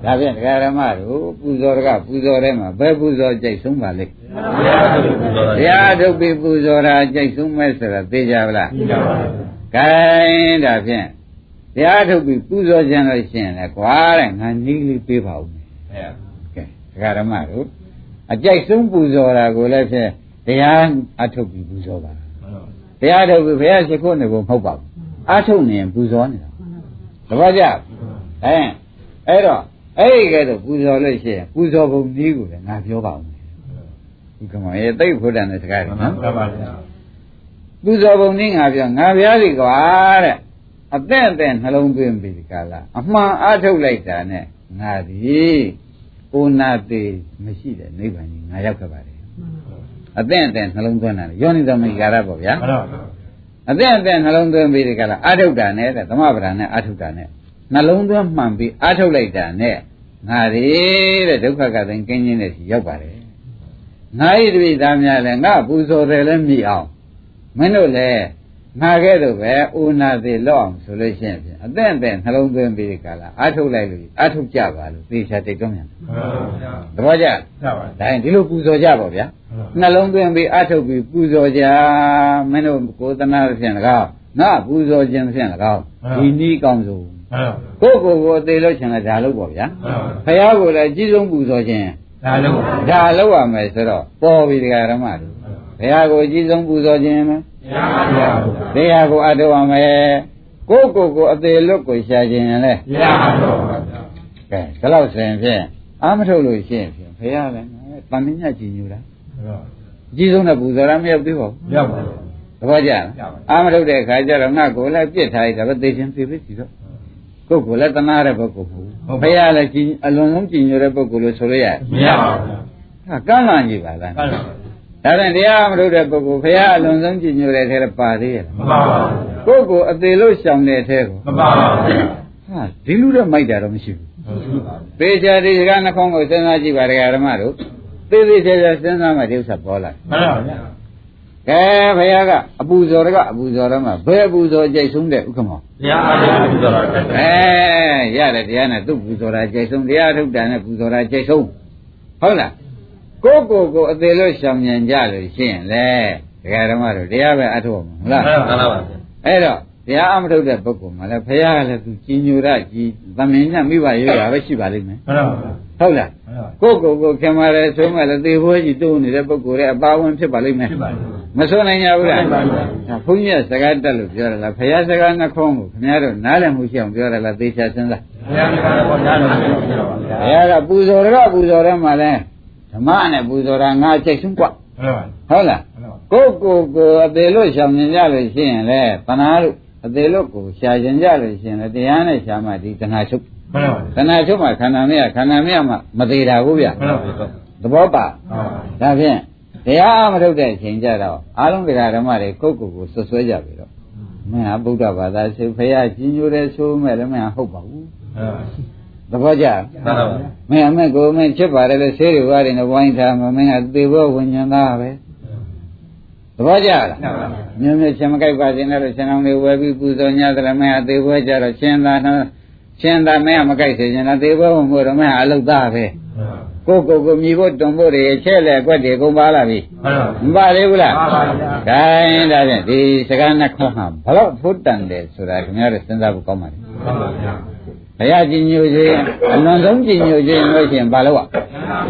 [0.04, 4.12] ဒါဖြင့်တရားဓမ္မတို့ပူဇော်တကပူဇော်တဲ့မှာဘယ်ပူဇော်ကြိုက်ဆုံးပါလိမ့်
[5.58, 8.70] တရားထုတ်ပြီးပူဇော်တာကြိုက်ဆုံးမဲ့ဆိုတာသိကြပါလား
[9.74, 9.88] ကဲ
[10.64, 11.06] ဒါဖြင့်
[11.74, 16.12] တရားထုတ်ပြီးပူဇော်ကြလို့ရှိရင်လည်းကွာတဲ့ငါနီးလေးပေးပါဦးမယ်
[16.54, 16.64] ကဲ
[16.94, 17.66] တရားဓမ္မတို့
[18.32, 20.10] အကြိုက်ဆုံးပူဇော်တာကိုလည်းဖြင့်
[20.48, 20.82] တရား
[21.22, 22.12] အထုတ်ပြီးပူဇော်ပါ
[23.00, 24.86] တရားထုတ်ပြီးဘုရားရှိခိုးနေဖို့မဟုတ်ပါဘူး
[25.30, 26.48] အထုတ်နေရင်ပူဇော်နေတာ
[27.28, 27.62] သဘောကျ
[28.44, 28.56] အဲ
[29.28, 29.62] အဲ့တော့
[29.98, 33.36] အဲ့ဒီကဲတော့ပူဇော်လို့ရှိရင်ပူဇော်ပုံနည်းကိုလည်းငါပြောပါဦးမယ်
[34.38, 36.70] ဒီကမေသိတ်ဖို့တန်တဲ့စကားတွေနော်မှန်ပါဗျာ
[37.84, 39.74] ပူဇော်ပုံနည်းငါပြောငါပြားစီကွာ
[40.24, 40.36] တဲ့
[40.94, 44.44] အသက်အသက်နှလုံးသွင်းပြီးဒီကလာအမှန်အထုတ်လိုက်တာနဲ့
[44.80, 45.18] ငါဒီ
[46.32, 47.12] ဩနာသေး
[47.44, 49.17] မရှိတဲ့နိဗ္ဗာန်ကြီးငါရောက်ခဲ့ပါတယ်
[50.20, 53.00] အသက်အသက်နှလုံးသွင်းတာလေယောနိသမီကာရပေါ့ဗျာမှန်ပါဗျာ
[53.70, 57.28] အသက်အသက်နှလုံးသွင်းပြီးဒီကလာအထုတ်တာနဲ့တဲ့သမဗရာနဲ့အထုတ်တာနဲ့
[57.72, 59.76] နှလုံးသွင်းမှန်ပြီးအထုတ်လိုက်တာနဲ့
[60.28, 60.64] ငါဒီ
[61.28, 63.16] တဲ့ဒုက္ခကသိင်ကင်းခြင်းနဲ့စီရောက်ပါတယ်
[64.20, 66.86] ငါဤတပိသားများလည်းငါပူဇော်တယ်လည်းမြည်အောင်
[67.58, 68.22] မင်းတို့လည်း
[68.82, 76.14] ငါကဲ့သို့ပဲဥနာသေးလောက်အောင်ဆိုလို့ရှိရင်ဖြင့်အသက်အသက်နှလုံးသွင်းပြီးဒီကလာအထုတ်လိုက်လို့အထုတ်ကြပါလို့သေချာတိတ်တော့မြန်မှန်ပါ
[76.60, 77.32] ဗျာသဘောကျရ
[77.64, 79.26] ပါဒါရင်ဒီလိုပူဇော်ကြပါဗျာ
[79.80, 81.62] နှလုံးသွင်းပြီးအထုတ်ပြီးပူဇော်ကြ
[82.50, 84.08] မင်းတို့ကိုယ်တနာဖြင့်၎င်း
[84.40, 85.82] ငါပူဇော်ခြင်းဖြင့်၎င်း
[86.16, 87.44] ဒီနည်းကောင်းဆုံးမှန်ပါ
[87.80, 91.86] ကိုယ့်ကိုယ်ကိုသိလို့ရှင်လည်းဒါလို့ပေါ့ဗျာမှန်ပါဖះကိုလည်းအကြီးဆုံးပူဇော်ခြင်း
[92.24, 92.56] ဒါလို့
[92.90, 95.32] ဒါလို့ရမယ်ဆိုတော့ပေါ်ပြီတရားဓမ္မတို့
[95.78, 97.20] ဖះကိုအကြီးဆုံးပူဇော်ခြင်း
[97.68, 98.30] မယ်ရပါဗျာ
[98.74, 100.10] တရားကိုအထောက်ရမယ်
[100.68, 103.78] ကိုယ့်ကိုယ်ကိုအသေးလွတ်ကိုရှာခြင်းရင်လည်းရပါတော့ဗျာ
[104.50, 105.62] ကဲဒီလောက်ဆိုရင်ဖြင့်
[106.02, 107.22] အာမထုတ်လို့ရှိရင်ဖြင့်ဖះ
[107.54, 107.68] လည်း
[108.10, 108.98] တန်မြင့်ကြည်ညိုတာ
[110.12, 111.98] အကြီးဆုံးတဲ့ပူဇော်ရမရောက်သေးပါဘူးရပါ
[112.60, 113.04] သဘောကျလား
[113.50, 116.70] အာမထုတ်တဲ့ခါကျတော့ငါကိုယ်လည်းပြစ်ထားရတာပဲသိချင်းသိပြီစီတော့
[117.48, 122.58] ကိုယ်ကိုယ်လည်းတနာတဲ့ပုဂ္ဂိုလ်မဟုတ်ဘူးဖះလည်းကြည်အလွန်ဆုံးကြည်ညိုတဲ့ပုဂ္ဂိုလ်လို့ဆိုလို့ရတယ်မရပါဘူး
[123.08, 124.67] ဟာကမ်းလာကြည့်ပါလားကဲ
[125.08, 128.98] ဒါပြန်တရားမထုတ်တဲ့ပုဂ္ဂိုလ်ဖះအလွန်ဆုံးကြည်ညိုတဲ့ထဲပါသေးရဲ့မပါပါ
[129.46, 132.04] ဘူးကိုယ့်ကိုယ်အသေးလို့ရှောင်တဲ့ထဲကိုမပါပါဘူး
[132.46, 134.06] ဟာဒီလူတော့မိုက်တာတော့မရှိဘူး
[134.98, 137.52] ပေချာဒီစကားနှခေါင်းကိုစဉ်းစားကြည့်ပါဒကာဓမ္မတို့
[138.10, 140.58] သေသေးချာချာစဉ်းစားမှဒီဥစ္စာပေါ်လာတယ်မှန်ပါဗျာ
[141.48, 141.60] ကဲ
[141.98, 146.74] ဘုရားကအပူဇော်တကအပူဇော်ရမှာဘယ်အပူဇော်ကြိုက်ဆုံးတဲ့ဥက္ကမောရပါဗျာဆိုတော့
[147.16, 147.30] အဲ
[148.16, 151.44] ရတယ်တရားနဲ့သူ့ပူဇော်တာကြိုက်ဆုံးတရားထုတ်တာနဲ့ပူဇော်တာကြိုက်ဆုံး
[152.20, 152.52] ဟုတ်လား
[153.24, 155.88] ကိုယ့်ကိုယ်ကိုအသေးလို့ရှောင်ဉဏ်ကြလို့ရှိရင်လေ
[156.42, 166.10] ဒကာဓမ္မတို့တရားပဲအထုတ်မှာဟုတ်လားမှန်ပါဗျာအဲ့တော့တရားအမထုတ်တဲ့ပုဂ္ဂိုလ်မှလည်းဘုရားကလည်းသူကြီးညိုရကြီးသမင်ညမိဘရွေးတာပဲရှိပါလိမ့်မယ်မှန်ပါဗျာဟုတ်လား
[166.60, 182.20] ကိုယ့်ကိုယ်ကိုခင်မာတယ်ဆိုမှလည်းသေဘွဲကြီးတိုးနေတဲ့ပုဂ္ဂိုလ်ရဲ့အပါဝင်ဖြစ်ပါလိမ့်မယ်ဖြစ်ပါလိမ့်မယ်မစွနိုင်ကြဘူးလားမှန်ပါဗျာဒါဘုန်းကြီးကစကားတက်လို့ပြောရလားဘုရားစကားနှခုံးကိုခင်ဗျားတို့နားလည်မှုရှိအောင်ပြောရလားသေချာစဉ်းစားဘုရားကတော့ညာလို့ပြောပါဘုဗျာရားကပူဇော်ရကပူဇော်ရမှလည်း
[182.71, 185.61] ဓမ္မနဲ့ပူဇော်တာငါချိတ်ဆုံးกว่า မှန်ပါ ဟုတ်လား
[186.11, 189.55] ကိုယ့်ကိုယ်ကိုအသေးလို့ရှောင်မြင်ကြလို့ရှိရင်လေတဏှာလို့
[189.85, 197.27] အသေးလို့ကိုရှာကျင်ကြလို့ရှိရင်လေတရားနဲ့ရှာမှဒီတဏှာချုပ် မှန်ပါ တဏှာချုပ်မှခန္ဓာမရခန္ဓာမရမှမသေးတာဘူးဗျ မှန်ပါဗျာ
[197.61, 198.05] သဘောပါ
[198.81, 199.19] ဒါဖြင့်
[199.65, 203.71] တရားမထုတ်တဲ့အချိန်ကြတော့အားလုံးတရားဓမ္မတွေကိုယ့်ကိုယ်ကိုဆွဆွဲကြပြီတော့
[204.31, 207.87] မင်းဟာဗုဒ္ဓဘာသာဆိုဖရာကြီးညိုတယ်ဆိုမဲ့လည်းမင်းဟာဟုတ်ပါဘူး
[209.10, 214.90] သဘောကျမှန်ပါဗျာမင်းအမေကိုမင်းချစ်ပါတယ်လေဆေးတွေဝါတွေနဲ့ဝိုင်းထားမှာမင်းကသေဘောဝิญဉာဏ်သားပဲ
[216.36, 222.24] သဘောကျလားမှန်ပါဗျာမျိုးမျိုးရှင်မကြိုက်ပါစေနဲ့လို့ရှင်အောင်လေးဝယ်ပြီးပူဇော်ညတယ်မင်းဟာသေဘောကြတော့ရှင်သာနော်
[222.80, 225.84] ရှင်သာမင်းကမကြိုက်စေချင်တာသေဘောမို့တော့မင်းဟာအလုသားပဲ
[226.66, 231.82] ကိုကိုကိုမြည်ဖို့တွန်ဖို့တွေချဲ့လေအကွက်တွေကုန်ပါလာပြီမှန်ပါမပါသေးဘူးလားမှန်ပါဗျာ။ဒါ
[232.12, 232.78] ရင်ဒါဖြင့်ဒီ
[233.08, 237.34] စကားနှစ်ခွန်းဟာဘလို့ဖုတ်တန်တယ်ဆိုတာခင်ဗျားတို့စဉ်းစားဖို့ကောင်းပါလေမှန်ပါဗျာ။
[237.99, 238.97] ဘုရားကြီးညိုခြင်း
[239.33, 241.25] အလွန်ဆုံးကြီးညိုခြင်းလို့ရှိရင်ဘာလို့อ่ะ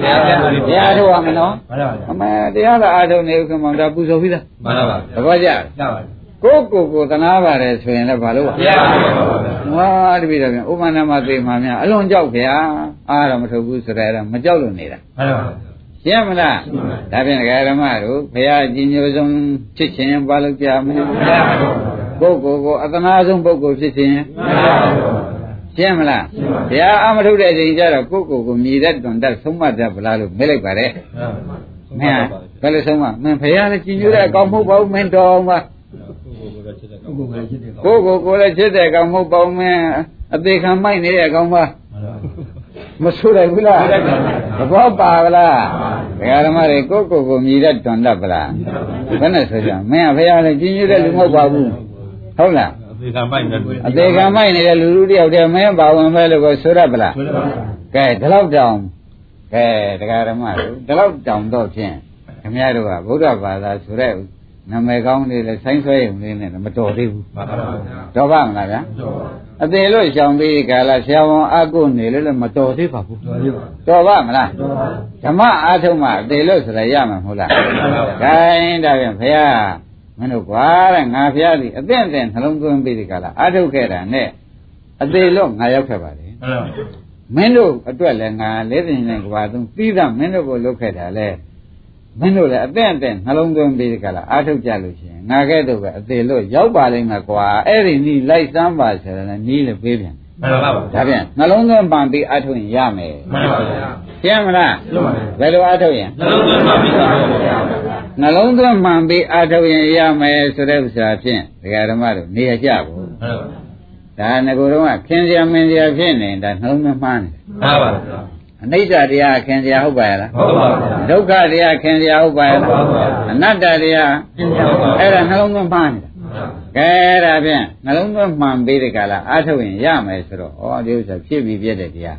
[0.02, 9.12] ဘုရားပြန်လို့ ။တရားထုတ်ရမနော် မှန်ပါဗျာ ။အမေတရားသာအားထုတ်နေဥက္ကမောင်ဒါပူဇော်ပြီးသား မှန်ပါဗျာ ။သဘောကျလား ရပါ ။ကိုယ့်ကိုယ်ကိုသနာပါတယ်ဆိုရင်လည်းဘာလို့อ่ะ ဘုရားပါဗျာ
[9.70, 9.88] ။ဟာ
[10.22, 12.48] တပည့်တော်ပြန်ဥပ္ပန္နမသိမှများအလွန်ကြောက်ခင်
[13.10, 15.46] အားတော့မထုတ်ဘူးဆိုတဲ့အဲ့ဒါမကြောက်လို့နေတာ မှန်ပါ
[15.76, 16.58] ။ရှင်းမလား။
[17.12, 19.32] ဒါဖြင့်ဒကာဓမ္မတို့ဘုရားကြီးညိုဆုံး
[19.78, 25.37] ဖြစ်ခြင်းဘာလို့ကြမလဲ ဘုရားပါဗျာ ပုဂ္ဂိုလ်ကိုအသနာဆုံးပုဂ္ဂိုလ်ဖြစ်ခြင်း မှန်ပါဗျာ
[25.79, 26.25] ရှင်းမလား
[26.71, 30.91] ဘုရားအမထုတ်တဲ့ချိန်ကျတော့ကိုယ့်ကိုယ်ကိုမြည်တတ်တွန်တတ်ဆုံးမတတ်ဗလားလို့မေးလိုက်ပါတယ်
[32.01, 32.25] မင်း
[32.63, 36.99] ဘယ်လိုဆုံးမမင်းဘုရားလည်းကြည်ညိုတဲ့အကောင်မဟုတ်ပါဘူးမင်းတော်မှာကိုယ်ကိုယ်ချစ်တယ်
[37.85, 39.83] ကိုယ့်ကိုယ်ကိုယ်လည်းချစ်တဲ့အကောင်မဟုတ်ပါဘူးမင်း
[40.35, 41.63] အသေးခံမိုက်နေတဲ့အကောင်ပါ
[43.03, 43.83] မဆိုးလိုက်ဘူးလား
[44.59, 45.59] သဘောပါဗလား
[46.19, 48.49] ဘုရားဓမ္မတွေကိုယ့်ကိုယ်ကိုမြည်တတ်တွန်တတ်ဗလား
[49.21, 51.71] ဘယ်နဲ့ဆိုကြမင်းကဘုရားလည်းကြည်ညိုတဲ့လူမဟုတ်ပါဘူး
[52.39, 57.47] ဟုတ်လား သေကံပိုက်နေတယ်အသေးခံမိုက်နေတဲ့လူလူတယောက်တည်းမင်းပါဝင်ပဲလို့ကိုဆိုရပလားဆိုတော့
[57.95, 58.77] ကဲဒီလောက်တောင်
[59.55, 59.67] ကဲ
[60.01, 61.95] တရားဓမ္မတို့ဒီလောက်တောင်တော့ဖြင့်
[62.41, 64.13] ခင်ဗျားတို့ကဗုဒ္ဓဘာသာဆိုတဲ့
[64.71, 68.81] နာမည်ကောင်းလေးလဲဆိုင်းဆွဲရုံလေးနဲ့မတော်သေးဘူးပါပါပါဗျာတော်ပါမလားဗျာ
[69.63, 74.87] အသေးလို့ရှောင်ပြီးကာလဆရာဝန်အကုနေလို့လည်းမတော်သေးပါဘူးတော်ပြီပါတော်ပါမလားတော်ပါ
[75.23, 77.51] ဓမ္မအားထုတ်မှအသေးလို့ဆိုရရမှာမဟုတ်လား
[78.23, 79.88] ဂိုင်းဒါပြန်ဘုရား
[80.19, 84.29] မင်းတို့ကွာတဲ့ငါဘုရားဒီအသင့်အသင့်နှလုံးသွင်းပြီးဒီကာလအားထုတ်ခဲ့တာနဲ့
[85.03, 86.65] အသေးလို့ငါရောက်ခဲ့ပါလေဟုတ်လား
[87.37, 91.29] မင်းတို့အတွက်လည်းငါလေးတင်နေကြပါသုံးပြီးသားမင်းတို့ကိုလုပ်ခဲ့တာလေ
[92.21, 103.89] မင်းတို့လည်းအသင့်အသင့်နှလုံးသွင်းပြီးဒီကလာအားထုတ်ကြလို့ရှိရင်ငါကဲ့သို့ပဲအသေးလို့ရောက်ပါလိမ့်မယ်ကွာအဲ့ဒီနီးလိုက်စမ်းပါဆိုတော့လည်းနီးလည်းပေးပြန် မှန်ပါပါဒါပြန်နှလုံးသွင်းပန်ပြီးအားထုတ်ရင်ရမယ်မှန်ပါဗျာ
[104.23, 107.07] ရှင်းမလားရှင်းပါတယ်ဘယ်လိုအားထုတ်ရင်နှလုံးသွင်းပါပြီပါ
[107.45, 107.57] ဗျာ
[108.21, 113.33] နှလုံးသွင်းမှန်ပြီးအားထုတ်ရင်ရမယ်ဆိုတဲ့ဥစ္စာဖြင့်ဒကာဓမ္မတို့နေရကြဘူးဟုတ်ပါ
[114.19, 117.33] ဒါငကိုယ်တော့ကခင်စရာမင်းစရာဖြစ်နေတာနှလုံးသွင်းမှန်းတယ်
[117.63, 118.21] ပါပါဗျာ
[118.63, 122.71] အနိစ္စတရားခင်စရာဟုတ်ပါရဲ့လားဟုတ်ပါဗျာဒုက္ခတရားခင်စရာဟုတ်ပါရဲ့လား
[123.31, 124.15] အနတ္တတရား
[124.99, 126.09] အဲ့ဒါနှလုံးသွင်းမှန်းနေတာ
[126.77, 126.91] ကဲ
[127.25, 132.19] ဒါဖြင့်နှလုံးသွင်းမှန်ပြီးတဲ့ကလာအားထုတ်ရင်ရမယ်ဆိုတော့ဩဒီဥစ္စာဖြစ်ပြီးပြည့်တဲ့တရား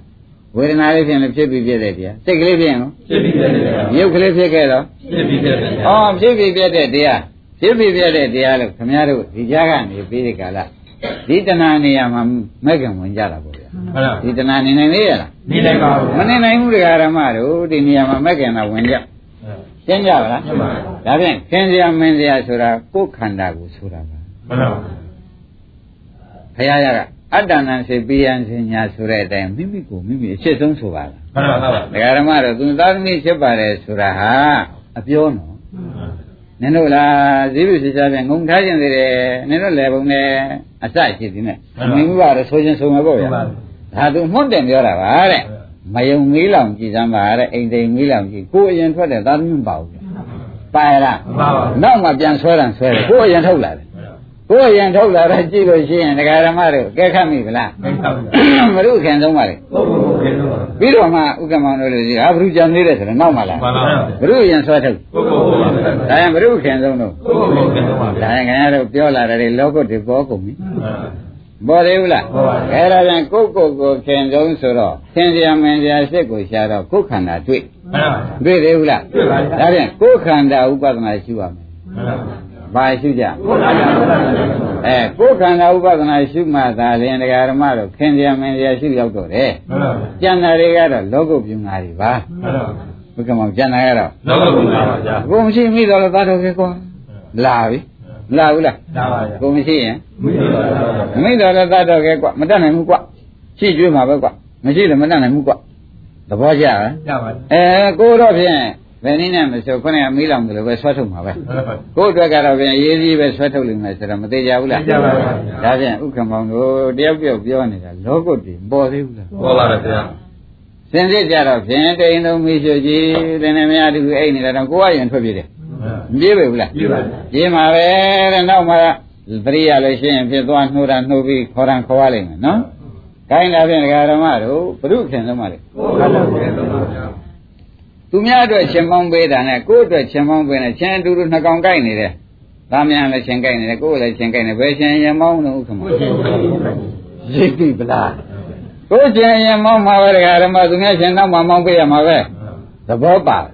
[0.56, 7.22] ဝေဒနာလေးဖြင့်လည်းဖြစ်ပြီးပြည့်တဲ့တရားစိတ်ကလေးဖြင့်ရောဖြစ်ပြီးတယ်ဗျာမြုပ်ကလေးဖြစ်ခဲ့တော့ဖြစ်ပြီးတယ်ဗျာဩဖြစ်ပြီးပြည့်တဲ့တရား
[7.60, 10.64] ဖြစ်ပြီးပြည့်တဲ့တရားလို့ခမည်းတော်ဒီကြားကနေပြီးတဲ့ကလာ
[11.28, 12.22] ဒီတဏှာနေရာမှာ
[12.66, 18.94] မဲ့ကံဝင်ကြတာပေါ့ဗျာဟုတ်လားဒီတဏှာနေနိုင်လေရလားနေလိုက်ပါဦးမနေနိုင်ဘူးတရားဓမ္မတို့ဒီနေရာမှာမဲ့ကံတာဝင်ကြ
[19.90, 24.18] ရှင်းကြပါလားရှင်းပါပြီဒါဖြင့်ခင်စရာမင်းစရာဆိုတာကိုယ်ခန္ဓာကိုဆိုတာပါ
[24.48, 24.72] ဟုတ်လား
[26.56, 27.00] ဘုရားရက
[27.34, 34.34] အတ္တနံစေပိယံစင်ညာဆိုတဲ့အတိုင်းမိမိကိုမိမိအချက်ဆုံးဆိုပါလားဟုတ်ပါပါတရားဓမ္မတို့သူသားသမီးဖြစ်ပါတယ်ဆိုတာဟာ
[34.98, 35.54] အပြောနော်
[36.62, 39.14] နင်တို့လားဇီးလူစီစားပြန်ငုံထားခြင်းသေးတယ်
[39.50, 40.28] နင်တို့လည်းပုံနဲ့
[40.84, 41.58] အစရှိသည်နဲ့
[41.96, 45.44] မင်းကတော့ဆိုခြင်းဆိုမှာပေါ့ဗျာဒါသူမှုန့်တယ်ပြောတာပါတဲ့
[45.96, 50.02] မယုံမီးလောင်ကြည်စမ်းပါတဲ့အိမ်တိမ်မီးလောင်ကြည်ကိုယ်အရင်ထွက်တဲ့သားသမီးမပါဘူးဗျာ
[50.76, 53.86] ပါရလားပါပါနောက်မှပြန်ဆွဲတယ်ဆွဲတယ်ကိုယ်အရင်ထုတ်လာတယ်
[54.52, 63.84] ကိုယ်အရင်ထုတ်လာတော့ကြည့်လို့ရှိရင်ဒကာရမတို့ကဲခတ်မိဗလားကိစ္စပါမရုခင်ဆုံးပါလေဟုတ်ဟုတ်ကဲ့တော့ပြီးတော့မှဥက္ကမောင်တို့လူကြီးဟာဘုရုကြံနေတယ်ဆိုတော့နောက်မှလာပါပါ
[64.22, 65.70] ဘုရုရင်ဆွဲထုတ်ဟုတ်ဟုတ်ဟုတ်ပါ
[66.10, 70.54] ဒါရင်ဘုရုခင်ဆုံးတို့ဟုတ်ဟုတ်ကဲ့တော့ပါဒါရင်ခင်ဗျားတို့ပြောလာတယ်လောကုတ်တွေပေါ်ကုန်ပြီ
[71.68, 77.62] ဟုတ်ပေါ်သေးဘူးလားပေါ်ပါဘူးအဲဒါပြန်ကိုယ့်ကိုယ်ကိုခင်ဆုံးဆိုတော့ခင်စရာမင်းစရာစိတ်ကိုရှာတော့ကိုယ်ခန္ဓာတွေ့
[77.94, 78.06] ပါ
[78.46, 82.18] တွေ့သေးဘူးလားတွေ့ပါပြီဒါပြန်ကိုယ်ခန္ဓာဥပဒနာရှိရမယ်ဟုတ်
[82.76, 83.88] ဘာရှိကြဟုတ်ပါဘူး
[84.88, 89.90] အဲကိုယ်ခန္ဓာဥပဒနာရှိမှသာလင်တရားဓမ္မတို့ခင်စရာမင်းစရာရှိရောက်တော့တယ်ဟုတ်ပါ
[90.22, 92.12] ကျန်တာတွေကတော့လောကုတ်ပြုငါတွေပါ
[93.14, 96.70] ဟုတ်ဘုကမောင်ကျန်တာကတော့လောကဘုရားပါဗျာကိုမရှိမိတော့လည်းသားတော်ခေကွာ
[97.46, 97.80] လာပြီ
[98.38, 103.00] လာဘူးလားဒါပါဗျာကိုမရှိရင်မိပါပါဗျာမိတော့လည်းသားတော်ခေကွာမတတ်နိုင်ဘူးကွာ
[103.60, 104.32] ရှိကျွေးမှာပဲကွာ
[104.66, 105.56] မရှိလည်းမတတ်နိုင်ဘူးကွာ
[106.30, 106.78] သဘောကျလား
[107.08, 107.64] ရပါအဲ
[108.00, 108.60] ကိုတော့ဖြင့်
[109.04, 115.24] ဘယ်နည်းနဲ့မဆိုခုနကမီးလောင်တယ်လို့ပဲဆွဲထုတ်မှာပဲဟုတ်ပါကိုအတွက်ကတော့ဖြင့်ရေးစည်းပဲဆွဲထုတ်လိမ့်မယ်ဆိုတော့မသေးကြဘူးလားသိကြပါပါ
[115.64, 120.02] ဒါဖြင့်ဥက္ကမောင်တို့တယောက်တယောက်ပြောနေတာလောကုတ်တွေပေါ်သေးဘူးလားပေါ်ပါဗျာ
[120.92, 123.06] စင်စစ်ကြတော့ဖြင့်တိန်လုံးမိရှုကြီး
[123.42, 125.59] တင်းနေမရတူအိတ်နေတာတော့ကိုယ်ကရင်ထွက်ပြေးတယ်မ
[126.20, 127.00] ပြေးပဲဘူးလားပြပါ
[127.32, 127.88] ပြေးမှာပဲ
[128.34, 128.76] တဲ့နောက်မှ
[129.46, 132.60] ပရိယလည်းရှင်းဖြစ်သွားနှိုးတာနှိုးပြီးခေါ်တာခေါ်ရလိမ့်မယ်နော်။
[133.30, 137.06] ခိုင်းတာဖြင့်ဒကာဓမ္မတို့ဘုရုခင်ဆုံးပါလေဟုတ်ပါဗျာ။
[138.12, 142.12] သူများအတွက်ရှင်ပေါင်းပေးတာနဲ့ကိုယ့်အတွက်ရှင်ပေါင်းပေးနေချင်းအတူတူနှစ်ကောင်ကိုက်နေတယ်။
[142.72, 145.82] သားများလည်းရှင်ကိုက်နေတယ်ကိုယ်လည်းရှင်ကိုက်နေဘယ်ရှင်ရင်မောင်းလို့ဥက္ကမ။
[147.36, 148.10] ရိပ်ပြီဗလား။
[148.90, 152.18] ကိုယ်ရှင်ရင်မောင်းမှာပဲဒကာဓမ္မသူများရှင်နောက်မှမောင်းပေးရမှာပဲ။
[152.88, 153.50] သဘောပါလာ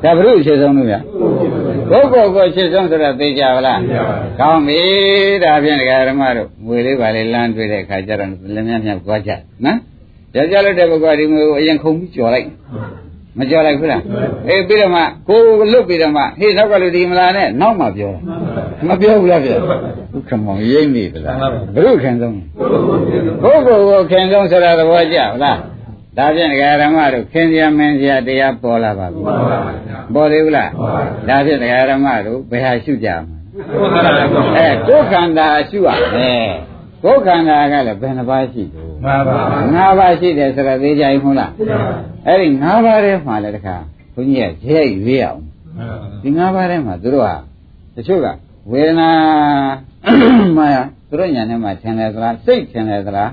[0.02, 1.00] ။ဒါဘုရုအခြေဆုံးလို့ဗျာ။
[1.90, 3.78] ကိုယ့်ကိုယ်ကိုအခြေဆုံးဆိုတော့သိကြပါလား။
[4.40, 4.80] ကောင်းပြီ
[5.44, 9.30] ဒါဖြင့်ဒကာဓမ္မတို့ငွေလေးပါလေလမ်းတွေ့တဲ့အခါကျတော့လည်းများများသွားကြ
[9.64, 9.78] နော်
[10.34, 12.48] ကြကြလို့တဲ့ဘက်ကဒီငွေကိုအရင်ခုံပြီးကြော်လိုက်
[13.38, 14.02] မကြော်လိုက်ဘူးလား
[14.48, 19.58] အေးပြီးတော့မှကိုယ်လွတ်ပြီးတော့မှဟေးနောက်ကလူဒီမလာနဲ့နောက်မှပြောတာမပြောဘူးလားပြော
[20.12, 21.36] ဒုက္ခမောင်ရိမ့်နေပလား
[21.74, 22.34] ဘုရုခင်ဆုံး
[23.42, 25.58] ကိုယ်ကိုယ်ကိုခင်ဆုံးဆိုတာသဘောကျလား
[26.16, 29.20] ဒါဖြင့်ဒကာဓမ္မတို့ခင်စရာမင်းစရာတရားပေါ်လာပါပြီ
[30.14, 30.70] ပေါ်သေးဘူးလား
[31.28, 33.36] ဒါဖြင့်ဒကာဓမ္မတို့ဘယ်ဟာရှုကြမှာ
[34.56, 36.48] အဲကိုယ်ခန္ဓာရှုရမယ်
[37.04, 39.38] ကိုယ်ခန္ဓာကလည်းဘယ်နှပါးရှိလို့ပါပါ
[39.74, 41.52] ၅ပါးရှိတယ်ဆိုတော့သိကြရင်မဟုတ်လား
[42.26, 43.76] အဲ့ဒီ၅ပါးထဲမှာလည်းတခါ
[44.14, 45.40] ဘုန်းကြီးကရဲရွေးအောင်
[46.22, 47.30] ဒီ၅ပါးထဲမှာသူတို့က
[47.96, 48.26] တချို့က
[48.70, 49.10] ဝေဒနာ
[50.58, 50.68] မှာ
[51.08, 53.30] သူတို့ညာထဲမှာထင်တယ်သလားစိတ်ထင်တယ်သလား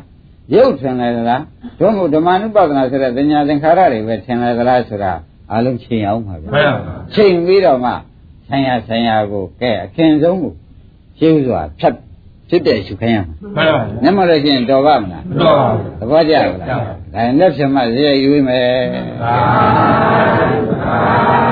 [0.56, 1.44] ရုပ်ထင်တယ်သလား
[1.80, 5.14] တို့မို့ဓမ္မနုပဒနာဆိုတဲ့ဉာဏ်သင်္ခါရတွေပဲထင်တယ်သလားဆိုတာ
[5.52, 7.92] အလုံးချိန်အောင်ပါဗျာမှန်ပါချိန်ပြီးတော့မှ
[8.48, 10.54] ဆံရဆံရကိုကဲအခင်ဆုံးကို
[11.20, 11.96] ရှင်းစွာဖြတ်
[12.50, 18.70] ဖြဖြစ်တဲ့ရှုခိုင်းရမှာမှန်ပါဗျာမျက်မှောက်လို့ရှိရင်တော်ပါမလားမတော်ပါဘူးသဘောကျလားကျပါဒါရင်လက်ဖြင့်မှဇေယျယူမယ်
[19.22, 19.36] သာ
[20.86, 21.44] သာ